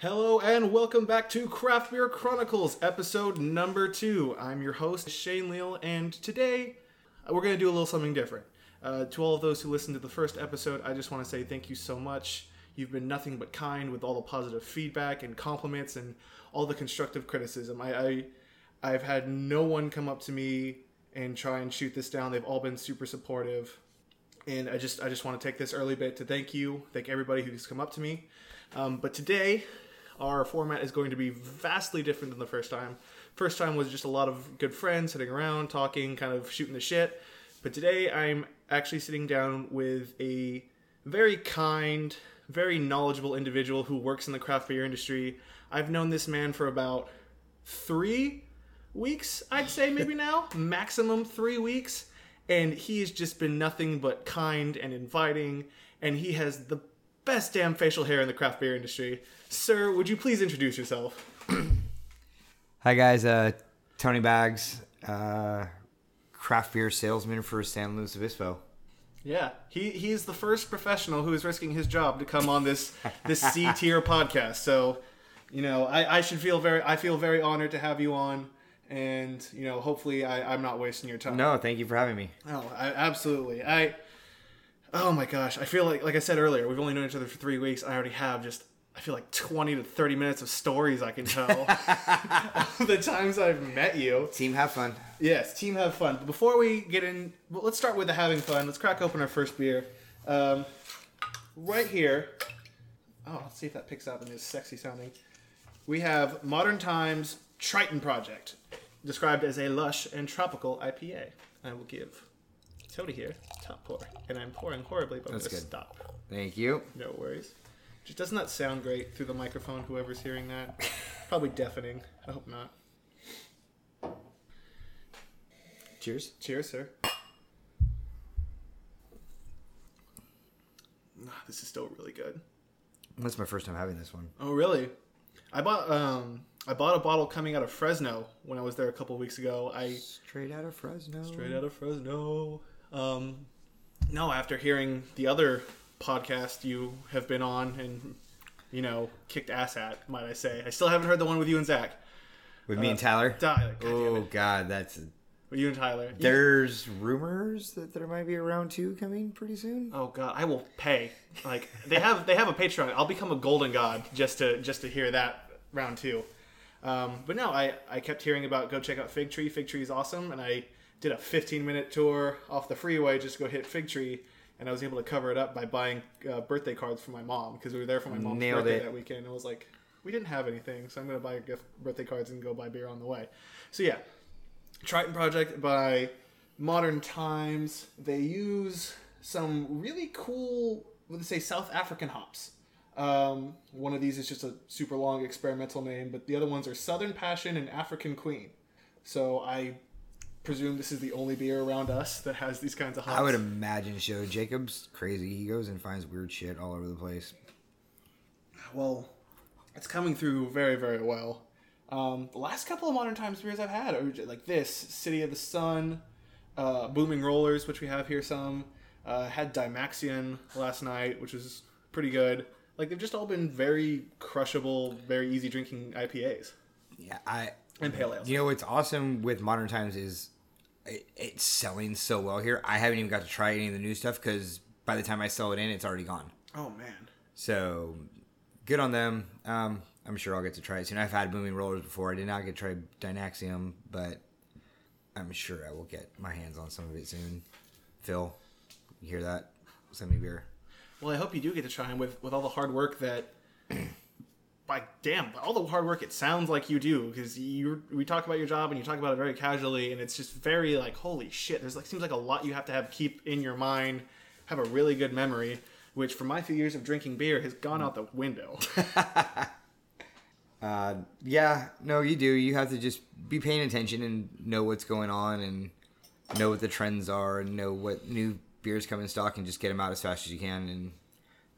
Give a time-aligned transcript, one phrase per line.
[0.00, 4.36] Hello and welcome back to Craft Beer Chronicles, episode number two.
[4.38, 6.76] I'm your host, Shane Leal, and today
[7.26, 8.44] uh, we're going to do a little something different.
[8.82, 11.30] Uh, to all of those who listened to the first episode, I just want to
[11.30, 12.46] say thank you so much.
[12.74, 16.14] You've been nothing but kind with all the positive feedback and compliments and
[16.52, 17.80] all the constructive criticism.
[17.80, 18.24] I, I
[18.82, 20.76] I've had no one come up to me
[21.14, 22.32] and try and shoot this down.
[22.32, 23.78] They've all been super supportive,
[24.46, 27.08] and I just I just want to take this early bit to thank you, thank
[27.08, 28.26] everybody who's come up to me.
[28.74, 29.64] Um, but today,
[30.20, 32.96] our format is going to be vastly different than the first time.
[33.34, 36.74] First time was just a lot of good friends sitting around, talking, kind of shooting
[36.74, 37.20] the shit.
[37.62, 40.64] But today, I'm actually sitting down with a
[41.04, 42.16] very kind,
[42.48, 45.38] very knowledgeable individual who works in the craft beer industry.
[45.70, 47.08] I've known this man for about
[47.64, 48.44] three
[48.94, 52.06] weeks, I'd say maybe now, maximum three weeks.
[52.48, 55.64] And he has just been nothing but kind and inviting,
[56.00, 56.78] and he has the
[57.26, 59.20] best damn facial hair in the craft beer industry.
[59.50, 61.30] Sir, would you please introduce yourself?
[62.78, 63.50] Hi guys, uh,
[63.98, 65.66] Tony Bags, uh,
[66.32, 68.60] craft beer salesman for San Luis Obispo.
[69.24, 72.94] Yeah, he he's the first professional who is risking his job to come on this
[73.26, 74.56] this C tier podcast.
[74.56, 74.98] So,
[75.50, 78.48] you know, I, I should feel very I feel very honored to have you on,
[78.88, 81.36] and you know, hopefully I, I'm not wasting your time.
[81.36, 82.30] No, thank you for having me.
[82.48, 83.64] Oh, I, absolutely.
[83.64, 83.96] I.
[84.94, 87.26] Oh my gosh, I feel like like I said earlier, we've only known each other
[87.26, 87.82] for three weeks.
[87.82, 88.64] I already have just
[88.96, 91.46] I feel like twenty to thirty minutes of stories I can tell.
[92.86, 94.28] the times I've met you.
[94.32, 94.94] Team, have fun.
[95.20, 96.16] Yes, team have fun.
[96.16, 98.66] But before we get in, well, let's start with the having fun.
[98.66, 99.86] Let's crack open our first beer.
[100.26, 100.64] Um,
[101.56, 102.30] right here.
[103.26, 105.10] Oh, let's see if that picks up and is sexy sounding.
[105.86, 108.56] We have Modern Times Triton Project,
[109.04, 111.30] described as a lush and tropical IPA.
[111.64, 112.25] I will give
[112.96, 113.98] Tony here top pour,
[114.30, 115.70] and I'm pouring horribly, but I'm That's going to good.
[115.70, 115.96] stop.
[116.30, 116.80] Thank you.
[116.94, 117.54] No worries.
[118.04, 119.82] Just doesn't that sound great through the microphone?
[119.82, 120.88] Whoever's hearing that,
[121.28, 122.00] probably deafening.
[122.26, 122.72] I hope not.
[126.00, 126.30] Cheers.
[126.40, 126.88] Cheers, sir.
[131.28, 132.40] Ah, This is still really good.
[133.18, 134.28] That's my first time having this one.
[134.40, 134.88] Oh, really?
[135.52, 138.88] I bought um I bought a bottle coming out of Fresno when I was there
[138.88, 139.70] a couple weeks ago.
[139.74, 141.22] I Straight out of Fresno.
[141.24, 142.60] straight out of Fresno.
[142.96, 143.46] Um,
[144.10, 145.62] no, after hearing the other
[146.00, 148.14] podcast you have been on and
[148.70, 150.62] you know kicked ass at, might I say?
[150.66, 151.92] I still haven't heard the one with you and Zach.
[152.66, 153.36] With me and Tyler.
[153.38, 154.28] Tyler, God oh.
[154.30, 154.98] God, that's.
[155.50, 156.12] With you and Tyler.
[156.18, 159.90] There's rumors that there might be a round two coming pretty soon.
[159.92, 161.12] Oh god, I will pay.
[161.44, 162.92] Like they have they have a Patreon.
[162.96, 166.24] I'll become a golden god just to just to hear that round two.
[166.82, 169.50] Um, but no, I I kept hearing about go check out Fig Tree.
[169.50, 170.64] Fig Tree is awesome, and I
[171.00, 174.20] did a 15 minute tour off the freeway just to go hit Fig Tree,
[174.58, 177.22] and I was able to cover it up by buying uh, birthday cards for my
[177.22, 178.84] mom because we were there for my mom's Nailed birthday it.
[178.84, 179.18] that weekend.
[179.20, 179.68] And I was like,
[180.04, 182.88] we didn't have anything, so I'm gonna buy gift birthday cards and go buy beer
[182.88, 183.28] on the way.
[183.70, 183.96] So yeah,
[184.84, 186.10] Triton Project by
[186.58, 187.88] Modern Times.
[187.98, 192.52] They use some really cool, what they say, South African hops.
[192.96, 196.66] Um, one of these is just a super long experimental name, but the other ones
[196.66, 198.50] are Southern Passion and African Queen.
[199.04, 199.74] So I
[200.46, 203.18] presume this is the only beer around us that has these kinds of hops.
[203.18, 204.24] I would imagine so.
[204.24, 205.34] Jacob's crazy.
[205.36, 207.34] He goes and finds weird shit all over the place.
[208.72, 209.08] Well,
[209.74, 211.42] it's coming through very, very well.
[211.90, 215.30] Um, the last couple of Modern Times beers I've had are like this City of
[215.30, 216.02] the Sun,
[216.56, 218.64] uh, Booming Rollers, which we have here some.
[219.04, 221.62] Uh, had Dymaxion last night, which was
[221.92, 222.44] pretty good.
[222.76, 226.52] Like they've just all been very crushable, very easy drinking IPAs
[226.98, 227.50] Yeah, I.
[227.80, 228.28] and pale ales.
[228.28, 230.30] You know what's awesome with Modern Times is
[230.86, 232.60] it, it's selling so well here.
[232.64, 235.20] I haven't even got to try any of the new stuff because by the time
[235.20, 236.30] I sell it in, it's already gone.
[236.54, 237.96] Oh man, So
[238.64, 239.26] good on them.
[239.44, 240.98] Um, I'm sure I'll get to try it soon.
[240.98, 242.12] I've had Booming Rollers before.
[242.12, 244.20] I did not get to try Dymaxion, but
[245.14, 247.42] I'm sure I will get my hands on some of it soon.
[248.02, 248.34] Phil,
[249.02, 249.50] you hear that?
[249.92, 250.44] Send me beer.
[251.00, 252.98] Well, I hope you do get to try them with with all the hard work
[253.00, 253.32] that.
[254.68, 258.26] Like damn, all the hard work it sounds like you do because you we talk
[258.26, 260.96] about your job and you talk about it very casually and it's just very like
[260.96, 261.60] holy shit.
[261.60, 264.02] There's like seems like a lot you have to have keep in your mind,
[264.46, 265.60] have a really good memory,
[265.94, 268.58] which for my few years of drinking beer has gone out the window.
[270.62, 272.26] Uh, yeah, no, you do.
[272.26, 275.70] You have to just be paying attention and know what's going on and
[276.38, 279.60] know what the trends are and know what new beers come in stock and just
[279.60, 280.68] get them out as fast as you can.
[280.68, 280.92] And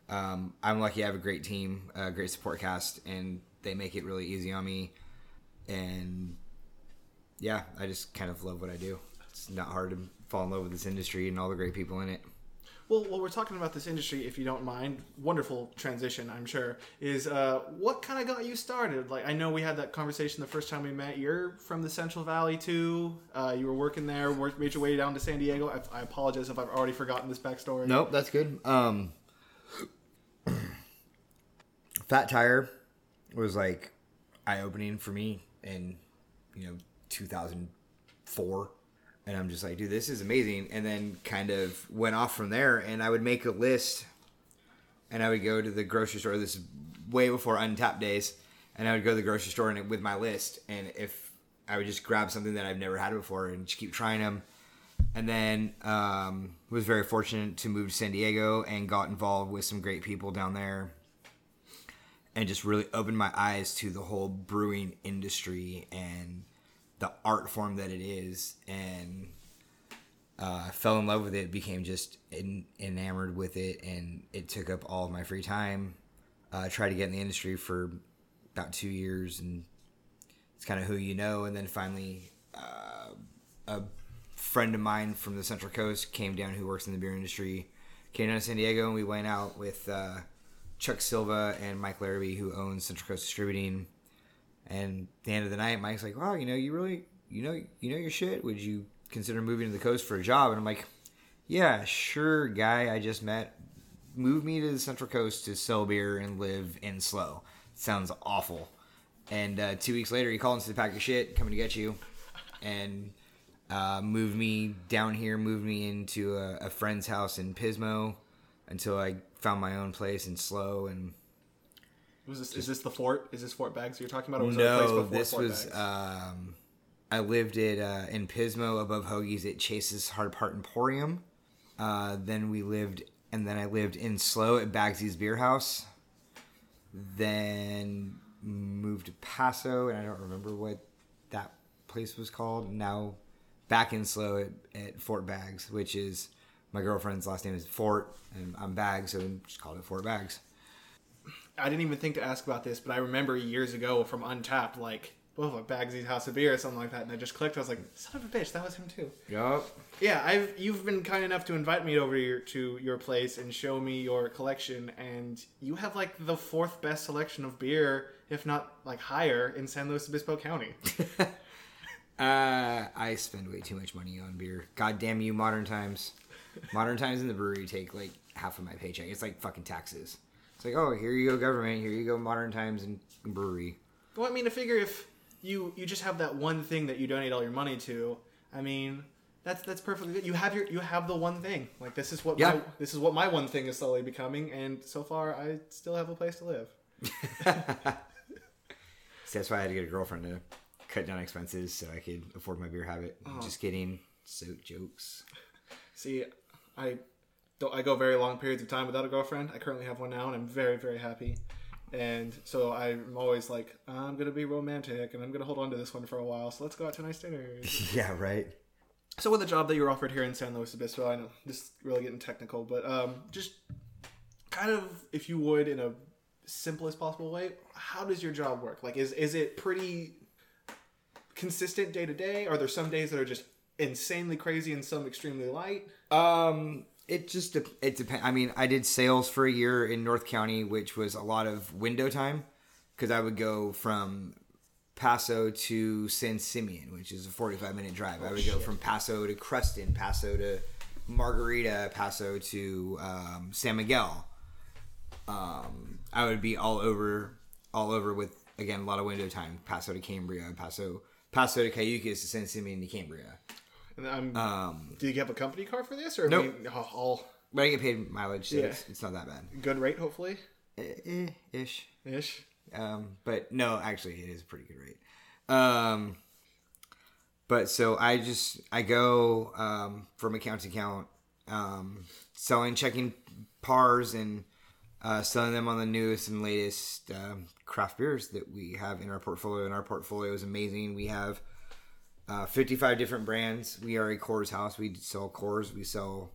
[0.09, 3.95] um, I'm lucky I have a great team, a great support cast, and they make
[3.95, 4.93] it really easy on me.
[5.69, 6.37] And
[7.41, 8.99] yeah, I just kind of love what I do.
[9.29, 12.01] It's not hard to fall in love with this industry and all the great people
[12.01, 12.23] in it.
[12.89, 16.79] Well, while we're talking about this industry, if you don't mind, wonderful transition, I'm sure.
[17.03, 19.11] Is uh, what kind of got you started?
[19.11, 21.19] Like, I know we had that conversation the first time we met.
[21.19, 23.19] You're from the Central Valley too.
[23.35, 25.69] Uh, you were working there, worked, made your way down to San Diego.
[25.69, 27.87] I, I apologize if I've already forgotten this backstory.
[27.87, 28.59] Nope, that's good.
[28.65, 29.13] Um,
[32.09, 32.71] Fat Tire
[33.35, 33.93] was like
[34.47, 35.97] eye opening for me in
[36.57, 36.77] you know
[37.11, 38.71] 2004
[39.27, 40.69] and i'm just like dude this is amazing.
[40.73, 44.07] And then kind of went off from there and i would make a list
[45.11, 46.39] and i would go to the grocery store.
[46.39, 46.63] This is
[47.11, 48.35] way before Untappd days.
[48.77, 51.31] And i would go to the grocery store and with my list and if
[51.69, 54.43] i would just grab something that i've never had before and just keep trying them
[55.15, 59.65] and then um, was very fortunate to move to san diego and got involved with
[59.65, 60.91] some great people down there
[62.39, 66.45] and just really opened my eyes to the whole brewing industry and
[67.01, 68.55] the art form that it is.
[68.69, 69.27] And
[70.39, 74.71] uh, fell in love with it became just en- enamored with it and it took
[74.71, 75.97] up all of my free time.
[76.53, 77.91] Uh, tried to get in the industry for
[78.55, 79.65] about two years and
[80.55, 81.45] it's kind of who you know.
[81.45, 83.15] And then finally uh,
[83.67, 83.83] a
[84.37, 87.69] friend of mine from the central coast came down who works in the beer industry
[88.13, 90.19] came down to san diego and we went out with uh,
[90.79, 93.87] chuck silva and mike larrabee who owns central coast distributing
[94.69, 97.61] and the end of the night, Mike's like, "Wow, you know, you really, you know,
[97.81, 98.45] you know your shit.
[98.45, 100.85] Would you consider moving to the coast for a job?" And I'm like,
[101.47, 102.93] "Yeah, sure, guy.
[102.93, 103.59] I just met.
[104.15, 107.43] Move me to the Central Coast to sell beer and live in SLO.
[107.75, 108.69] Sounds awful."
[109.31, 111.75] And uh, two weeks later, he called and said, "Pack your shit, coming to get
[111.75, 111.95] you,"
[112.61, 113.11] and
[113.71, 115.39] uh, moved me down here.
[115.39, 118.17] Moved me into a, a friend's house in Pismo
[118.69, 121.13] until I found my own place in SLO and
[122.27, 123.29] Was this, is this the fort?
[123.33, 124.43] Is this Fort Bags you're talking about?
[124.43, 125.75] Or was there a place no, before this Fort was.
[125.75, 126.55] Um,
[127.11, 131.23] I lived at uh, in Pismo above Hoagie's at Chase's Hard Part Emporium.
[131.79, 133.03] Uh, then we lived,
[133.33, 135.87] and then I lived in SLO at Bagsy's Beer House.
[136.93, 140.85] Then moved to Paso, and I don't remember what
[141.31, 141.53] that
[141.87, 142.71] place was called.
[142.71, 143.15] Now
[143.69, 146.29] back in SLO at, at Fort Bags, which is
[146.73, 150.05] my girlfriend's last name is Fort, and I'm Bags, so we just called it Fort
[150.05, 150.41] Bags.
[151.57, 154.79] I didn't even think to ask about this, but I remember years ago from Untappd,
[154.79, 157.57] like, oh, like Bagsy's House of Beer or something like that, and I just clicked.
[157.57, 159.11] I was like, son of a bitch, that was him too.
[159.29, 159.67] Yup.
[160.01, 163.53] Yeah, I've you've been kind enough to invite me over your, to your place and
[163.53, 168.47] show me your collection, and you have like the fourth best selection of beer, if
[168.47, 170.75] not like higher, in San Luis Obispo County.
[172.19, 174.67] Uh, I spend way too much money on beer.
[174.75, 176.15] God damn you, modern times.
[176.73, 179.07] Modern times in the Bruery take like half of my paycheck.
[179.09, 180.19] It's like fucking taxes.
[180.57, 181.81] It's like, oh, here you go, government.
[181.81, 183.77] Here you go, modern times and Bruery.
[184.17, 185.07] well, I mean, to figure if
[185.43, 188.17] you you just have that one thing that you donate all your money to,
[188.55, 189.05] I mean.
[189.45, 190.27] That's, that's perfectly good.
[190.27, 191.69] You have your you have the one thing.
[191.81, 192.55] Like this is what Yeah.
[192.55, 195.95] my, this is what my one thing is slowly becoming, and so far I still
[195.95, 196.69] have a place to live.
[199.25, 200.41] So that's why I had to get a girlfriend to
[200.89, 203.19] cut down expenses so I could afford my beer habit.
[203.27, 203.41] Oh.
[203.43, 203.99] Just kidding.
[204.25, 205.25] So jokes.
[205.95, 206.25] See,
[206.79, 206.99] I
[207.59, 207.75] don't.
[207.75, 209.51] I go very long periods of time without a girlfriend.
[209.55, 211.37] I currently have one now, and I'm very, very happy.
[211.93, 215.77] And so I'm always like, I'm gonna be romantic, and I'm gonna hold on to
[215.77, 216.51] this one for a while.
[216.51, 217.93] So let's go out to nice dinners.
[217.95, 218.47] yeah, right.
[219.19, 221.57] so with the job that you're offered here in San Luis Obispo, I know this
[221.57, 223.53] is really getting technical, but um, just
[224.51, 225.93] kind of, if you would, in a
[226.47, 228.83] simplest possible way, how does your job work?
[228.83, 230.15] Like, is is it pretty
[231.35, 232.47] consistent day to day?
[232.47, 233.45] Are there some days that are just
[233.79, 235.89] insanely crazy and some extremely light?
[236.11, 238.25] Um, it just de- it depends.
[238.25, 241.47] I mean, I did sales for a year in North County, which was a lot
[241.47, 242.45] of window time
[242.97, 244.35] because I would go from
[244.95, 248.23] Paso to San Simeon, which is a forty-five minute drive.
[248.23, 250.59] I would go from Paso to Creston, Paso to
[251.07, 254.27] Margarita, Paso to um, San Miguel.
[255.27, 257.39] Um, I would be all over,
[257.73, 259.61] all over with again a lot of window time.
[259.65, 263.39] Paso to Cambria, Paso, Paso to Cayucos to San Simeon to Cambria.
[264.07, 266.55] I'm, Um, do you have a company car for this, or Nope.
[266.93, 268.65] All but I get paid mileage, so Yeah.
[268.67, 269.63] it's, it's not that bad.
[269.63, 270.37] good rate, hopefully,
[270.77, 271.87] Eh, eh, ish.
[272.05, 272.45] ish.
[272.75, 274.99] Um, but no, actually, it is a pretty good rate.
[275.49, 276.17] Um,
[277.49, 281.07] but so I just I go um, from account to account,
[281.49, 283.15] um, selling, checking
[283.63, 284.45] pars, and
[285.01, 289.09] uh, selling them on the newest and latest um, craft beers that we have in
[289.09, 289.65] our portfolio.
[289.65, 290.95] And our portfolio is amazing.
[290.95, 291.41] We have
[292.29, 293.79] uh, 55 different brands.
[293.83, 294.79] We are a Coors house.
[294.79, 295.75] We sell Coors.
[295.75, 296.33] We sell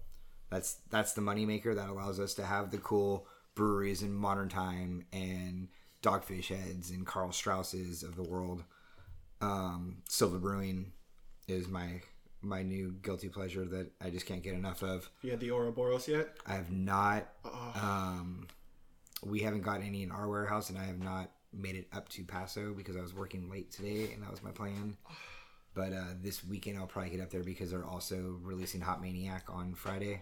[0.49, 5.05] that's that's the moneymaker that allows us to have the cool breweries in modern time
[5.11, 5.67] and
[6.01, 8.63] dogfish heads and Karl Strausses of the world
[9.41, 10.91] um silva brewing
[11.47, 12.01] is my
[12.43, 15.09] my new guilty pleasure that I just can't get enough of.
[15.21, 16.35] You had the Ouroboros yet?
[16.45, 17.27] I have not.
[17.45, 17.71] Oh.
[17.75, 18.47] Um,
[19.23, 22.23] we haven't got any in our warehouse, and I have not made it up to
[22.23, 24.97] Paso because I was working late today, and that was my plan.
[25.73, 29.45] But uh, this weekend I'll probably get up there because they're also releasing Hot Maniac
[29.49, 30.21] on Friday,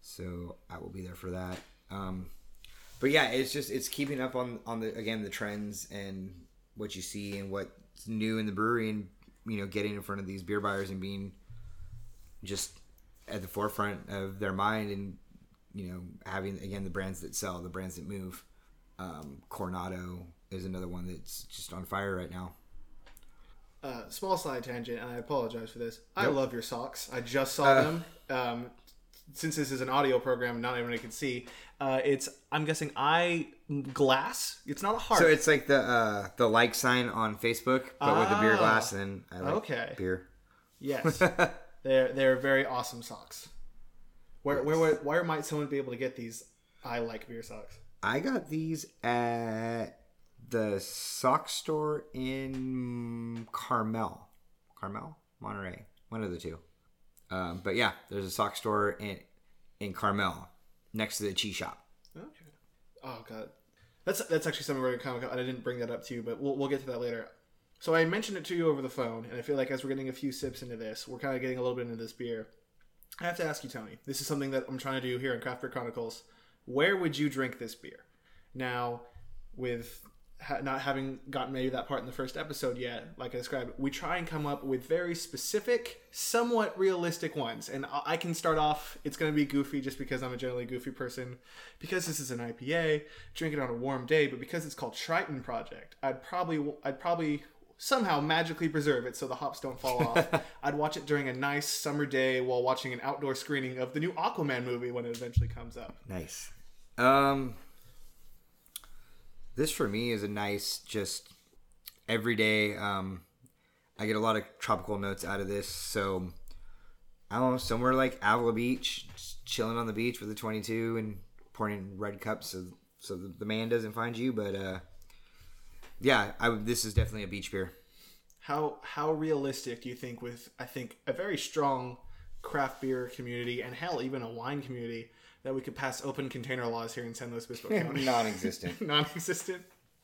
[0.00, 1.58] so I will be there for that.
[1.90, 2.26] Um,
[2.98, 6.34] but yeah, it's just it's keeping up on on the again the trends and
[6.76, 9.08] what you see and what's new in the brewery, and
[9.46, 11.32] you know getting in front of these beer buyers and being
[12.42, 12.78] just
[13.28, 15.16] at the forefront of their mind and
[15.74, 18.42] you know having again the brands that sell the brands that move.
[18.98, 22.54] Um, coronado is another one that's just on fire right now
[23.82, 26.00] Uh, small side tangent, and I apologize for this.
[26.16, 27.08] I love your socks.
[27.12, 27.82] I just saw Uh.
[27.82, 28.04] them.
[28.30, 28.70] Um,
[29.32, 31.46] since this is an audio program, not everyone can see.
[31.80, 33.48] Uh, it's I'm guessing I
[33.92, 34.60] glass.
[34.66, 35.20] It's not a heart.
[35.20, 38.58] so it's like the uh, the like sign on facebook but with a beer Ah.
[38.58, 39.94] glass and i like Okay.
[39.98, 40.28] beer
[40.80, 41.18] yes,
[41.82, 43.48] they're they're very awesome socks.
[44.42, 46.44] Where, where where where might someone be able to get these?
[46.84, 47.76] I like beer socks.
[48.02, 49.98] i got these at
[50.48, 54.28] the sock store in carmel
[54.78, 56.58] carmel monterey one of the two
[57.30, 59.18] um, but yeah there's a sock store in
[59.80, 60.48] in carmel
[60.92, 61.86] next to the cheese shop
[62.16, 62.50] Okay.
[63.04, 63.50] Oh god,
[64.04, 65.24] that's that's actually something we're gonna comment.
[65.24, 65.38] on.
[65.38, 67.28] I didn't bring that up to you, but we'll we'll get to that later.
[67.78, 69.90] So I mentioned it to you over the phone, and I feel like as we're
[69.90, 72.12] getting a few sips into this, we're kind of getting a little bit into this
[72.12, 72.46] beer.
[73.20, 73.98] I have to ask you, Tony.
[74.06, 76.22] This is something that I'm trying to do here in Craft Beer Chronicles.
[76.64, 78.00] Where would you drink this beer?
[78.54, 79.02] Now,
[79.54, 80.06] with
[80.40, 83.72] ha- not having gotten maybe that part in the first episode yet, like I described,
[83.78, 87.68] we try and come up with very specific, somewhat realistic ones.
[87.68, 88.98] And I I can start off.
[89.04, 91.38] It's going to be goofy just because I'm a generally goofy person.
[91.78, 93.02] Because this is an IPA,
[93.34, 94.26] drink it on a warm day.
[94.26, 97.42] But because it's called Triton Project, I'd probably I'd probably
[97.78, 100.42] somehow magically preserve it so the hops don't fall off.
[100.62, 104.00] I'd watch it during a nice summer day while watching an outdoor screening of the
[104.00, 105.96] new Aquaman movie when it eventually comes up.
[106.08, 106.50] Nice.
[106.98, 107.54] Um,
[109.56, 111.30] this for me is a nice, just
[112.08, 112.76] everyday.
[112.76, 113.22] Um,
[113.98, 116.28] I get a lot of tropical notes out of this, so
[117.30, 119.06] I don't know somewhere like Avila Beach,
[119.44, 121.18] chilling on the beach with a 22 and
[121.52, 122.66] pouring in red cups so
[122.98, 124.32] so the, the man doesn't find you.
[124.32, 124.78] But uh,
[126.00, 127.72] yeah, I this is definitely a beach beer.
[128.40, 131.96] How how realistic do you think with I think a very strong
[132.42, 135.10] craft beer community and hell even a wine community
[135.46, 138.04] that we could pass open container laws here in San Luis Obispo County?
[138.04, 138.80] Non-existent.
[138.86, 139.62] Non-existent.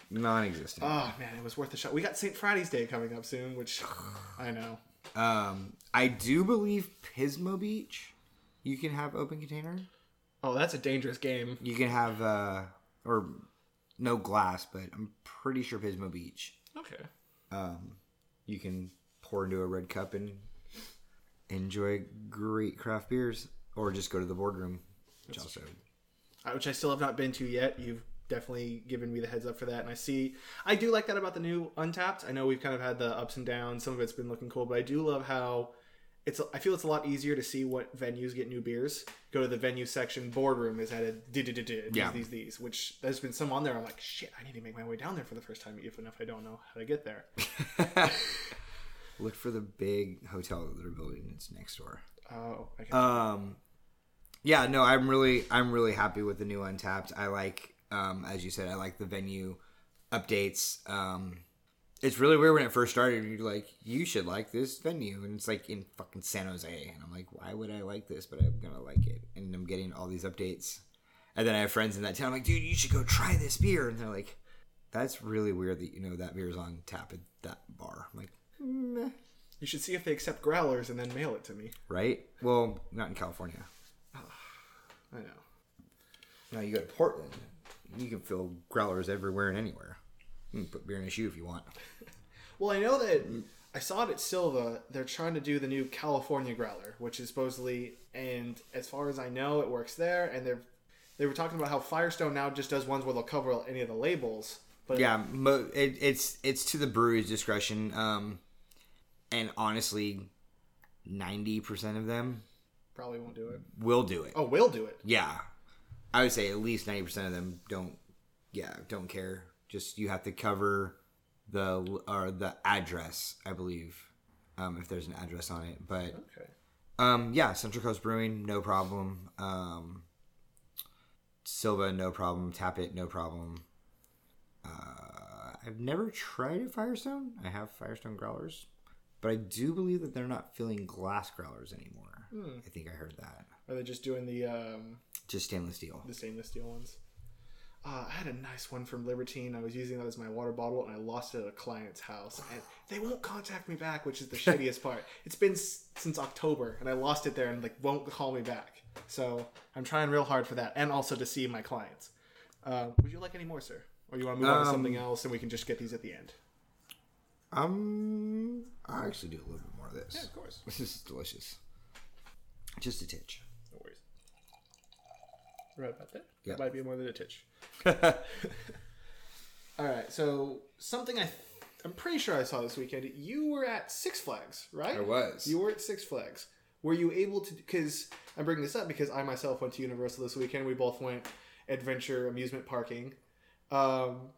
[0.08, 0.86] Non-existent.
[0.88, 1.92] Oh man, it was worth a shot.
[1.92, 2.36] We got St.
[2.36, 3.82] Friday's Day coming up soon, which
[4.38, 4.78] I know.
[5.16, 8.14] Um, I do believe Pismo Beach.
[8.62, 9.76] You can have open container.
[10.44, 11.58] Oh, that's a dangerous game.
[11.60, 12.62] You can have uh
[13.04, 13.26] or
[13.98, 16.54] no glass, but I'm pretty sure Pismo Beach.
[16.78, 17.02] Okay.
[17.50, 17.96] Um,
[18.46, 20.38] you can pour into a red cup and
[21.48, 24.78] enjoy great craft beers, or just go to the boardroom,
[25.36, 25.60] which also
[26.44, 27.78] Uh, which I still have not been to yet.
[27.78, 30.34] You've definitely given me the heads up for that, and I see.
[30.64, 32.28] I do like that about the new Untappd.
[32.28, 33.84] I know we've kind of had the ups and downs.
[33.84, 35.70] Some of it's been looking cool, but I do love how
[36.26, 36.40] it's.
[36.54, 39.04] I feel it's a lot easier to see what venues get new beers.
[39.32, 40.30] Go to the venue section.
[40.30, 41.22] Boardroom is added.
[41.32, 41.48] These,
[41.94, 42.10] Yeah.
[42.12, 42.58] these, these.
[42.60, 43.76] Which there's been some on there.
[43.76, 44.32] I'm like, shit.
[44.38, 46.24] I need to make my way down there for the first time, even if I
[46.24, 47.24] don't know how to get there.
[49.20, 51.32] look for the big hotel that they're building.
[51.34, 52.00] It's next door.
[52.32, 53.56] Oh, can Um,
[54.42, 57.12] yeah, no, I'm really, I'm really happy with the new Untappd.
[57.16, 59.56] I like, um, as you said, I like the venue
[60.10, 60.78] updates.
[60.88, 61.38] Um,
[62.02, 63.22] it's really weird when it first started.
[63.22, 66.92] And you're like, you should like this venue, and it's like in fucking San Jose,
[66.94, 68.26] and I'm like, why would I like this?
[68.26, 70.80] But I'm gonna like it, and I'm getting all these updates.
[71.36, 72.26] And then I have friends in that town.
[72.26, 74.36] I'm like, dude, you should go try this beer, and they're like,
[74.90, 78.08] that's really weird that you know that beer's on tap at that bar.
[78.12, 79.08] I'm like, meh.
[79.60, 81.70] You should see if they accept growlers and then mail it to me.
[81.88, 82.26] right?
[82.42, 83.64] Well, not in California.
[85.14, 85.24] I know.
[86.52, 87.30] Now you go to Portland,
[87.98, 89.96] you can fill growlers everywhere and anywhere.
[90.52, 91.64] You can put beer in a shoe if you want.
[92.58, 93.26] Well, I know that
[93.74, 94.82] I saw it at Silva.
[94.88, 99.18] They're trying to do the new California Growler, which is supposedly, and as far as
[99.18, 100.26] I know, it works there.
[100.26, 100.60] And they're
[101.18, 103.88] they were talking about how Firestone now just does ones where they'll cover any of
[103.88, 104.60] the labels.
[104.86, 108.38] But Yeah, mo- it, it's it's to the brewery's discretion, um,
[109.32, 110.20] and honestly,
[111.04, 112.44] ninety percent of them
[112.94, 113.60] probably won't do it.
[113.78, 114.32] will do it.
[114.36, 114.98] Oh, we'll do it.
[115.04, 115.38] Yeah,
[116.12, 117.96] I would say at least ninety percent of them don't.
[118.52, 119.44] Yeah, don't care.
[119.68, 120.96] Just you have to cover
[121.50, 123.96] the or the address, I believe,
[124.58, 125.86] um, if there's an address on it.
[125.86, 126.48] But Okay.
[126.98, 129.30] Um, yeah, Central Coast Brewing, no problem.
[129.38, 130.02] Um,
[131.44, 132.52] Silva, no problem.
[132.52, 133.64] Tap it, no problem.
[134.64, 137.32] Uh, I've never tried a Firestone.
[137.44, 138.66] I have Firestone growlers,
[139.20, 142.11] but I do believe that they're not filling glass growlers anymore.
[142.32, 142.58] Hmm.
[142.66, 143.44] I think I heard that.
[143.68, 144.98] Are they just doing the um,
[145.28, 146.02] Just stainless steel.
[146.06, 146.96] the stainless steel ones?
[147.84, 149.56] Uh, I had a nice one from Libertine.
[149.56, 152.00] I was using that as my water bottle, and I lost it at a client's
[152.00, 152.40] house.
[152.52, 155.04] And they won't contact me back, which is the shittiest part.
[155.24, 158.40] It's been s- since October, and I lost it there, and like won't call me
[158.40, 158.82] back.
[159.08, 162.10] So I'm trying real hard for that, and also to see my clients.
[162.64, 164.74] Uh, would you like any more, sir, or you want to move on to Um,
[164.74, 166.32] something else, and we can just get these at the end?
[167.52, 170.14] Um, I actually do a little bit more of this.
[170.14, 170.60] Yeah, of course.
[170.66, 171.56] This is delicious.
[172.80, 173.42] Just a titch.
[173.72, 173.98] No worries.
[175.76, 176.26] Right about that.
[176.44, 176.54] Yeah.
[176.58, 177.44] Might be more than a titch.
[177.86, 180.10] All right.
[180.12, 181.28] So something I,
[181.84, 183.10] I'm pretty sure I saw this weekend.
[183.16, 184.96] You were at Six Flags, right?
[184.96, 185.46] I was.
[185.46, 186.46] You were at Six Flags.
[186.82, 187.54] Were you able to?
[187.54, 190.66] Because I'm bringing this up because I myself went to Universal this weekend.
[190.66, 191.24] We both went
[191.68, 193.14] adventure amusement parking.
[193.70, 194.30] Um,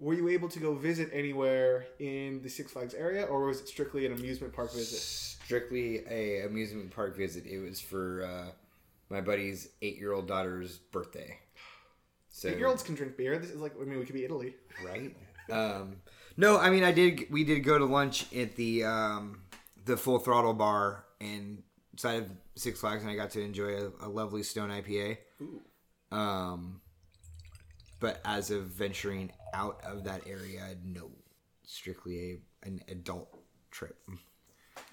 [0.00, 3.68] were you able to go visit anywhere in the Six Flags area, or was it
[3.68, 4.98] strictly an amusement park visit?
[4.98, 7.44] Strictly a amusement park visit.
[7.46, 8.50] It was for uh,
[9.10, 11.38] my buddy's eight-year-old daughter's birthday.
[12.30, 13.38] So Eight-year-olds can drink beer.
[13.38, 14.54] This is like I mean, we could be Italy.
[14.84, 15.14] right?
[15.50, 15.96] Um,
[16.36, 17.30] no, I mean I did.
[17.30, 19.42] We did go to lunch at the um,
[19.84, 24.08] the Full Throttle Bar inside of Six Flags, and I got to enjoy a, a
[24.08, 25.18] lovely Stone IPA.
[25.42, 25.60] Ooh.
[26.16, 26.80] Um,
[28.00, 31.10] but as of venturing out of that area, no,
[31.64, 33.38] strictly a an adult
[33.70, 33.96] trip.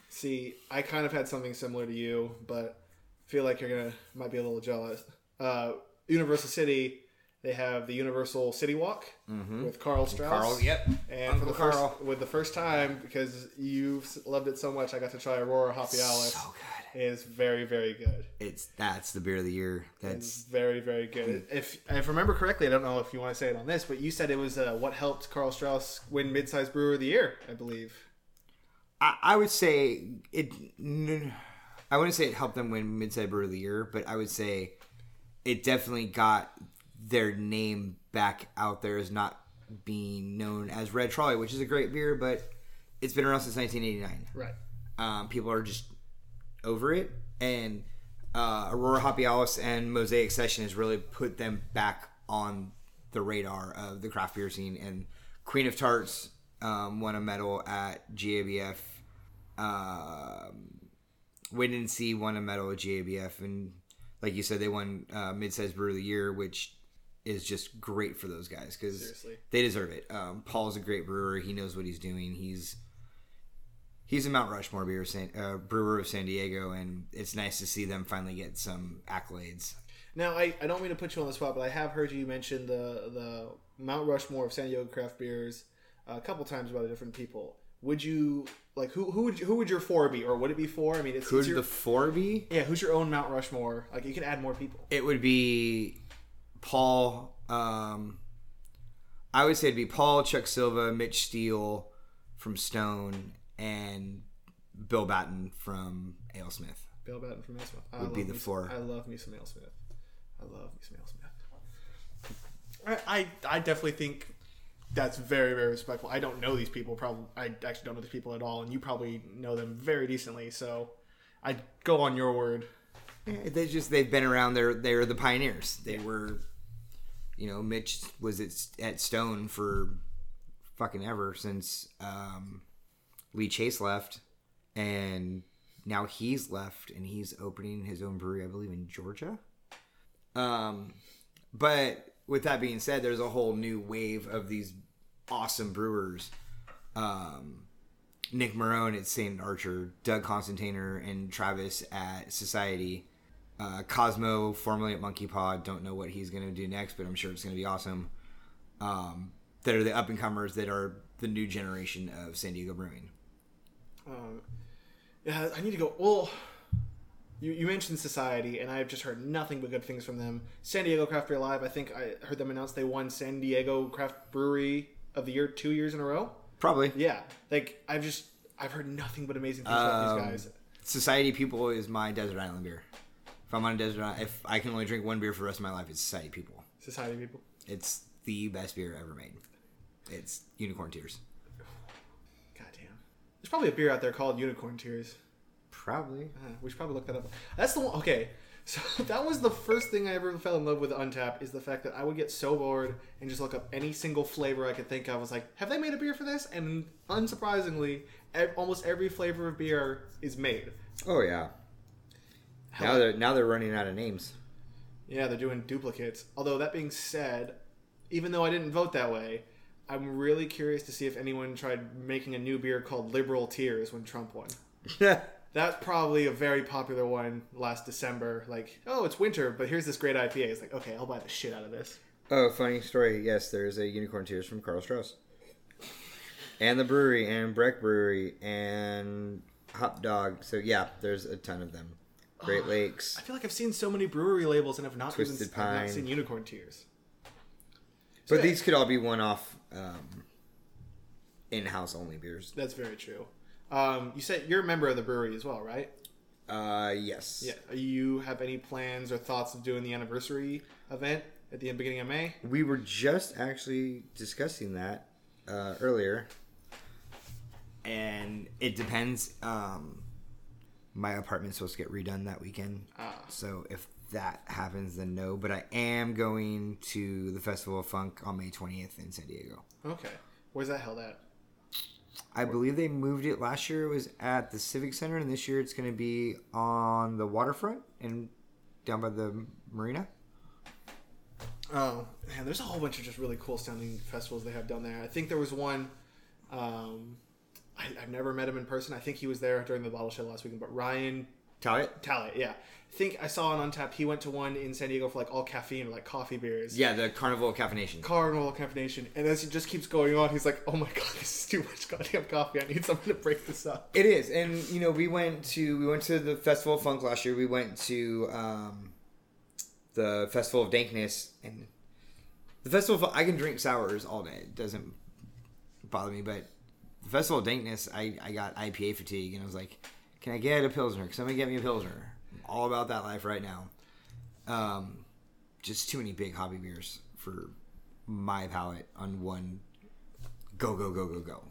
[0.09, 2.79] See, I kind of had something similar to you, but
[3.25, 5.03] feel like you're gonna might be a little jealous.
[5.39, 5.73] Uh,
[6.07, 7.01] Universal City,
[7.43, 9.05] they have the Universal City Walk
[9.63, 10.31] with Karl Strauss.
[10.31, 10.43] Mm-hmm.
[10.43, 14.57] Karl, yep, And Uncle for the first, with the first time, because you loved it
[14.57, 16.31] so much, I got to try Aurora Hoppyalis.
[16.31, 16.76] so good.
[16.99, 18.25] Is very, very good.
[18.39, 19.85] It's that's the beer of the year.
[20.01, 21.45] It's That's very, very good.
[21.51, 23.67] If if I remember correctly, I don't know if you want to say it on
[23.67, 26.99] this, but you said it was uh, what helped Karl Strauss win Midsize Brewer of
[26.99, 27.93] the Year, I believe.
[28.99, 30.51] I, I would say it.
[31.91, 34.31] I wouldn't say it helped them win Midside Brewer of the Year, but I would
[34.31, 34.73] say
[35.45, 36.51] it definitely got
[36.99, 39.39] their name back out there as not
[39.85, 42.41] being known as Red Trolley, which is a great beer, but
[43.01, 44.27] it's been around since 1989.
[44.33, 44.53] Right.
[44.97, 45.83] Um, people are just
[46.67, 47.83] over it, and
[48.35, 52.71] uh, Aurora Hoppyalis and Mosaic Session has really put them back on
[53.11, 54.77] the radar of the craft beer scene.
[54.77, 55.05] And
[55.45, 56.29] Queen of Tarts
[56.61, 58.77] um, won a medal at GABF.
[59.57, 60.89] Um,
[61.53, 63.71] Windansea won a medal at GABF, and
[64.21, 66.73] like you said, they won uh, Midsize Brewer of the Year, which
[67.25, 70.05] is just great for those guys because they deserve it.
[70.09, 72.33] Um, Paul's a great brewer; he knows what he's doing.
[72.33, 72.75] He's
[74.07, 77.67] he's a Mount Rushmore beer San, uh, brewer of San Diego, and it's nice to
[77.67, 79.75] see them finally get some accolades.
[80.15, 82.11] Now, I, I don't mean to put you on the spot, but I have heard
[82.11, 85.65] you mention the the Mount Rushmore of San Diego craft beers
[86.07, 87.57] a couple times by the different people.
[87.83, 90.57] Would you like who who would you, who would your four be, or would it
[90.57, 90.95] be four?
[90.95, 92.47] I mean, it's, it's your, the four be?
[92.49, 92.63] yeah.
[92.63, 93.87] Who's your own Mount Rushmore?
[93.93, 94.87] Like you can add more people.
[94.89, 96.01] It would be
[96.61, 97.35] Paul.
[97.49, 98.17] Um,
[99.33, 101.87] I would say it'd be Paul, Chuck Silva, Mitch Steele
[102.37, 104.21] from Stone, and
[104.89, 106.77] Bill Batten from AleSmith.
[107.05, 107.81] Bill Batten from AleSmith.
[107.93, 108.69] I Would be love the me four.
[108.73, 109.69] I love me some AleSmith.
[110.39, 111.23] I love me some AleSmith.
[112.85, 114.27] I, I I definitely think
[114.93, 116.09] that's very very respectful.
[116.09, 116.95] I don't know these people.
[116.95, 120.07] Probably I actually don't know these people at all, and you probably know them very
[120.07, 120.51] decently.
[120.51, 120.91] So
[121.43, 122.67] I go on your word.
[123.25, 124.53] Yeah, They just they've been around.
[124.53, 125.77] They're they're the pioneers.
[125.83, 126.39] They were,
[127.37, 129.89] you know, Mitch was at at Stone for
[130.75, 132.61] fucking ever since um,
[133.33, 134.19] Lee Chase left,
[134.75, 135.43] and
[135.85, 139.39] now he's left and he's opening his own brewery, I believe, in Georgia.
[140.35, 140.93] Um,
[141.53, 144.73] but with that being said, there's a whole new wave of these
[145.31, 146.29] awesome brewers.
[146.95, 147.63] Um,
[148.31, 149.39] Nick Marone at St.
[149.39, 153.05] Archer, Doug Constantiner and Travis at Societe,
[153.59, 155.55] uh, Cosmo formerly at Monkey Paw.
[155.57, 157.65] Don't know what he's going to do next, but I'm sure it's going to be
[157.65, 158.09] awesome.
[158.81, 159.31] Um,
[159.63, 163.09] that are the up and comers that are the new generation of San Diego brewing.
[164.07, 164.41] Um,
[165.25, 165.93] yeah, I need to go.
[165.97, 166.29] Well,
[167.39, 170.41] you, you mentioned Societe, and I've just heard nothing but good things from them.
[170.63, 173.85] San Diego Craft Beer Live, I think I heard them announce they won San Diego
[173.85, 176.31] Craft Brewery of the Year two years in a row.
[176.59, 176.91] Probably.
[176.95, 178.25] Yeah, like I've just
[178.59, 180.53] I've heard nothing but amazing things about Um, these guys.
[180.83, 182.81] Society People is my desert island beer.
[183.47, 185.45] If I'm on a desert island, if I can only drink one beer for the
[185.45, 186.63] rest of my life, it's Society People.
[186.79, 187.41] Society people.
[187.67, 189.33] It's the best beer ever made.
[190.09, 191.17] It's Unicorn Tears.
[193.47, 195.15] There's probably a beer out there called Unicorn Tears.
[195.71, 196.25] Probably.
[196.25, 197.31] Uh, we should probably look that up.
[197.55, 197.95] That's the one.
[197.99, 198.27] Okay,
[198.65, 201.61] so that was the first thing I ever fell in love with Untap is the
[201.61, 204.73] fact that I would get so bored and just look up any single flavor I
[204.73, 205.15] could think of.
[205.15, 206.45] I was like, have they made a beer for this?
[206.51, 208.01] And unsurprisingly,
[208.33, 210.73] ev- almost every flavor of beer is made.
[211.07, 211.47] Oh yeah.
[212.81, 214.33] Now they're now they're running out of names.
[215.07, 216.25] Yeah, they're doing duplicates.
[216.35, 217.53] Although that being said,
[218.11, 219.43] even though I didn't vote that way,
[219.89, 223.93] I'm really curious to see if anyone tried making a new beer called Liberal Tears
[223.93, 224.47] when Trump won.
[225.53, 228.45] That's probably a very popular one last December.
[228.47, 230.47] Like, oh, it's winter, but here's this great IPA.
[230.47, 231.99] It's like, okay, I'll buy the shit out of this.
[232.29, 233.25] oh, funny story.
[233.25, 235.15] Yes, there's a unicorn tears from Karl Strauss.
[236.59, 239.41] And the brewery and Breck Brewery and
[239.75, 240.43] Hop Dog.
[240.43, 241.89] So yeah, there's a ton of them.
[242.37, 243.17] Great Lakes.
[243.17, 245.81] I feel like I've seen so many brewery labels and have not Twisted even I've
[245.81, 246.85] not seen Unicorn Tears.
[248.27, 248.41] But yeah.
[248.41, 250.23] these could all be one-off, um,
[251.51, 252.53] in-house only beers.
[252.55, 253.25] That's very true.
[253.71, 255.89] Um, you said you're a member of the Bruery as well, right?
[256.49, 257.43] Uh, yes.
[257.45, 257.75] Yeah.
[257.75, 262.07] You have any plans or thoughts of doing the anniversary event at the beginning of
[262.07, 262.35] May?
[262.49, 265.07] We were just actually discussing that
[265.47, 266.27] uh, earlier,
[267.85, 269.33] and it depends.
[269.41, 270.01] Um,
[270.93, 273.23] my apartment's supposed to get redone that weekend, Ah.
[273.29, 275.37] so if that happens, then no.
[275.37, 279.63] But I am going to the Festival of Funk on May twentieth in San Diego.
[279.85, 280.09] Okay.
[280.53, 281.19] Where's that held at?
[282.35, 283.85] I believe they moved it last year.
[283.85, 287.27] It was at the Civic Center, and this year it's going to be on the
[287.27, 288.29] waterfront and
[288.85, 290.07] down by the marina.
[291.73, 294.83] Oh, man, there's a whole bunch of just really cool sounding festivals they have down
[294.83, 295.01] there.
[295.03, 295.89] I think there was one.
[296.51, 297.17] Um,
[297.77, 298.93] I, I've never met him in person.
[298.93, 300.61] I think he was there during the bottle show last weekend.
[300.61, 301.27] But Ryan
[301.61, 301.89] Talit?
[302.01, 303.93] Tallet, yeah, I think I saw on Untappd.
[303.93, 306.77] He went to one in San Diego for like all caffeine like coffee beers.
[306.77, 308.01] Yeah, the Carnival of Caffeination.
[308.01, 311.07] Carnival of caffeination, and as it just keeps going on, he's like, "Oh my god,
[311.19, 312.61] this is too much goddamn coffee.
[312.61, 315.77] I need something to break this up." It is, and you know, we went to
[315.79, 317.35] we went to the Festival of Funk last year.
[317.35, 318.93] We went to um,
[319.93, 321.67] the Festival of Dankness, and
[322.63, 323.07] the Festival.
[323.07, 324.93] Of, I can drink sours all day; it doesn't
[325.83, 326.21] bother me.
[326.21, 326.47] But
[327.03, 329.77] the Festival of Dankness, I I got IPA fatigue, and I was like,
[330.27, 331.05] "Can I get a pilsner?
[331.05, 333.69] Can somebody get me a pilsner?" I'm all about that life right now.
[334.45, 335.05] Um,
[335.61, 337.49] just too many big hobby beers for
[338.07, 339.61] my palate on one.
[340.57, 341.43] Go go go go go.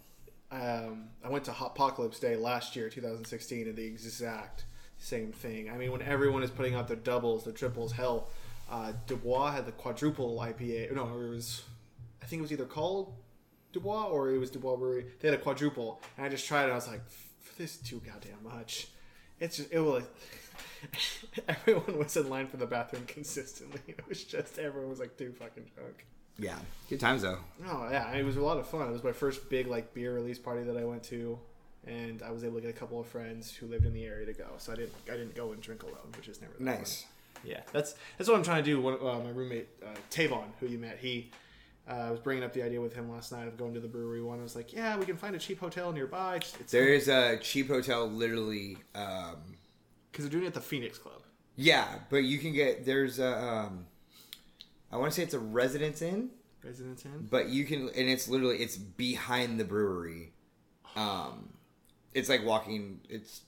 [0.51, 4.67] um, I went to Apocalypse Day last year, 2016, and the exact
[4.99, 5.71] same thing.
[5.71, 8.29] I mean, when everyone is putting out their doubles, their triples, hell,
[8.71, 10.93] uh, Dubois had the quadruple IPA.
[10.95, 11.63] No, it was,
[12.23, 13.15] I think it was either called
[13.73, 15.07] Dubois or it was Dubois Brewery.
[15.21, 16.65] They had a quadruple, and I just tried it.
[16.65, 17.01] and I was like,
[17.57, 18.89] this too goddamn much.
[19.41, 20.05] It's just, it was.
[21.49, 23.81] everyone was in line for the bathroom consistently.
[23.89, 26.07] It was just everyone was like too fucking drunk.
[26.39, 26.57] Yeah,
[26.91, 27.39] good times though.
[27.67, 28.89] Oh yeah, it was a lot of fun.
[28.89, 31.39] It was my first big like beer release party that I went to,
[31.87, 34.27] and I was able to get a couple of friends who lived in the area
[34.27, 34.47] to go.
[34.59, 37.03] So I didn't I didn't go and drink alone, which is never Nice.
[37.03, 37.11] fun.
[37.45, 38.81] Yeah, that's that's what I'm trying to do.
[38.81, 41.31] One, uh, my roommate uh, Tavon, who you met, he
[41.89, 43.89] uh, I was bringing up the idea with him last night of going to the
[43.89, 44.41] Bruery one.
[44.41, 46.39] I was like, yeah, we can find a cheap hotel nearby.
[46.39, 48.79] Just, it's There is a cheap hotel, literally.
[48.95, 49.37] Um,
[50.11, 51.23] because they're doing it at the Phoenix Club.
[51.57, 53.37] yeah, but you can get there's a.
[53.39, 53.87] Um,
[54.91, 56.31] I want to say it's a Residence Inn,
[56.65, 57.27] Residence Inn.
[57.31, 60.29] but you can, and it's literally it's behind the Bruery.
[60.97, 61.51] Um,
[62.15, 63.01] it's like walking.
[63.11, 63.43] It's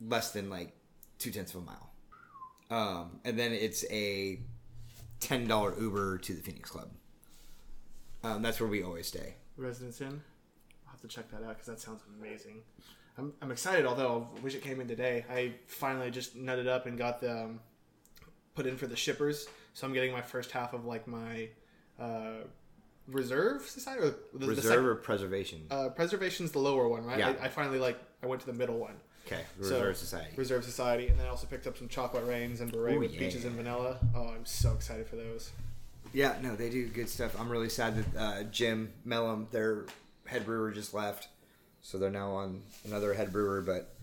[0.00, 0.72] less than like
[1.18, 1.90] two tenths of a mile.
[2.70, 4.40] Um, and then it's a
[5.20, 6.90] ten dollar Uber to the Phoenix Club.
[8.24, 9.34] Um, that's where we always stay.
[9.56, 10.20] Residence Inn.
[10.86, 12.62] I'll have to check that out because that sounds amazing.
[13.16, 15.24] I'm, I'm excited, although I wish it came in today.
[15.30, 17.60] I finally just nutted up and got the um,
[18.54, 21.48] put in for the shippers, so I'm getting my first half of like my
[22.00, 22.44] uh,
[23.08, 25.62] reserve society or the, the Reserve sec- or preservation?
[25.70, 27.18] uh, preservation's the lower one, right?
[27.18, 27.34] Yeah.
[27.40, 28.94] I, I finally like I went to the middle one.
[29.26, 30.30] okay, So, Reserve Society.
[30.36, 33.12] Reserve Society, and then I also picked up some chocolate rains and beret Ooh, with
[33.12, 33.18] yeah.
[33.20, 33.98] peaches and vanilla.
[34.14, 35.50] Oh, I'm so excited for those.
[36.12, 37.38] Yeah, no, they do good stuff.
[37.38, 39.86] I'm really sad that uh, Jim Mellum, their
[40.26, 41.28] head brewer, just left,
[41.82, 43.60] so they're now on another head brewer.
[43.60, 43.94] But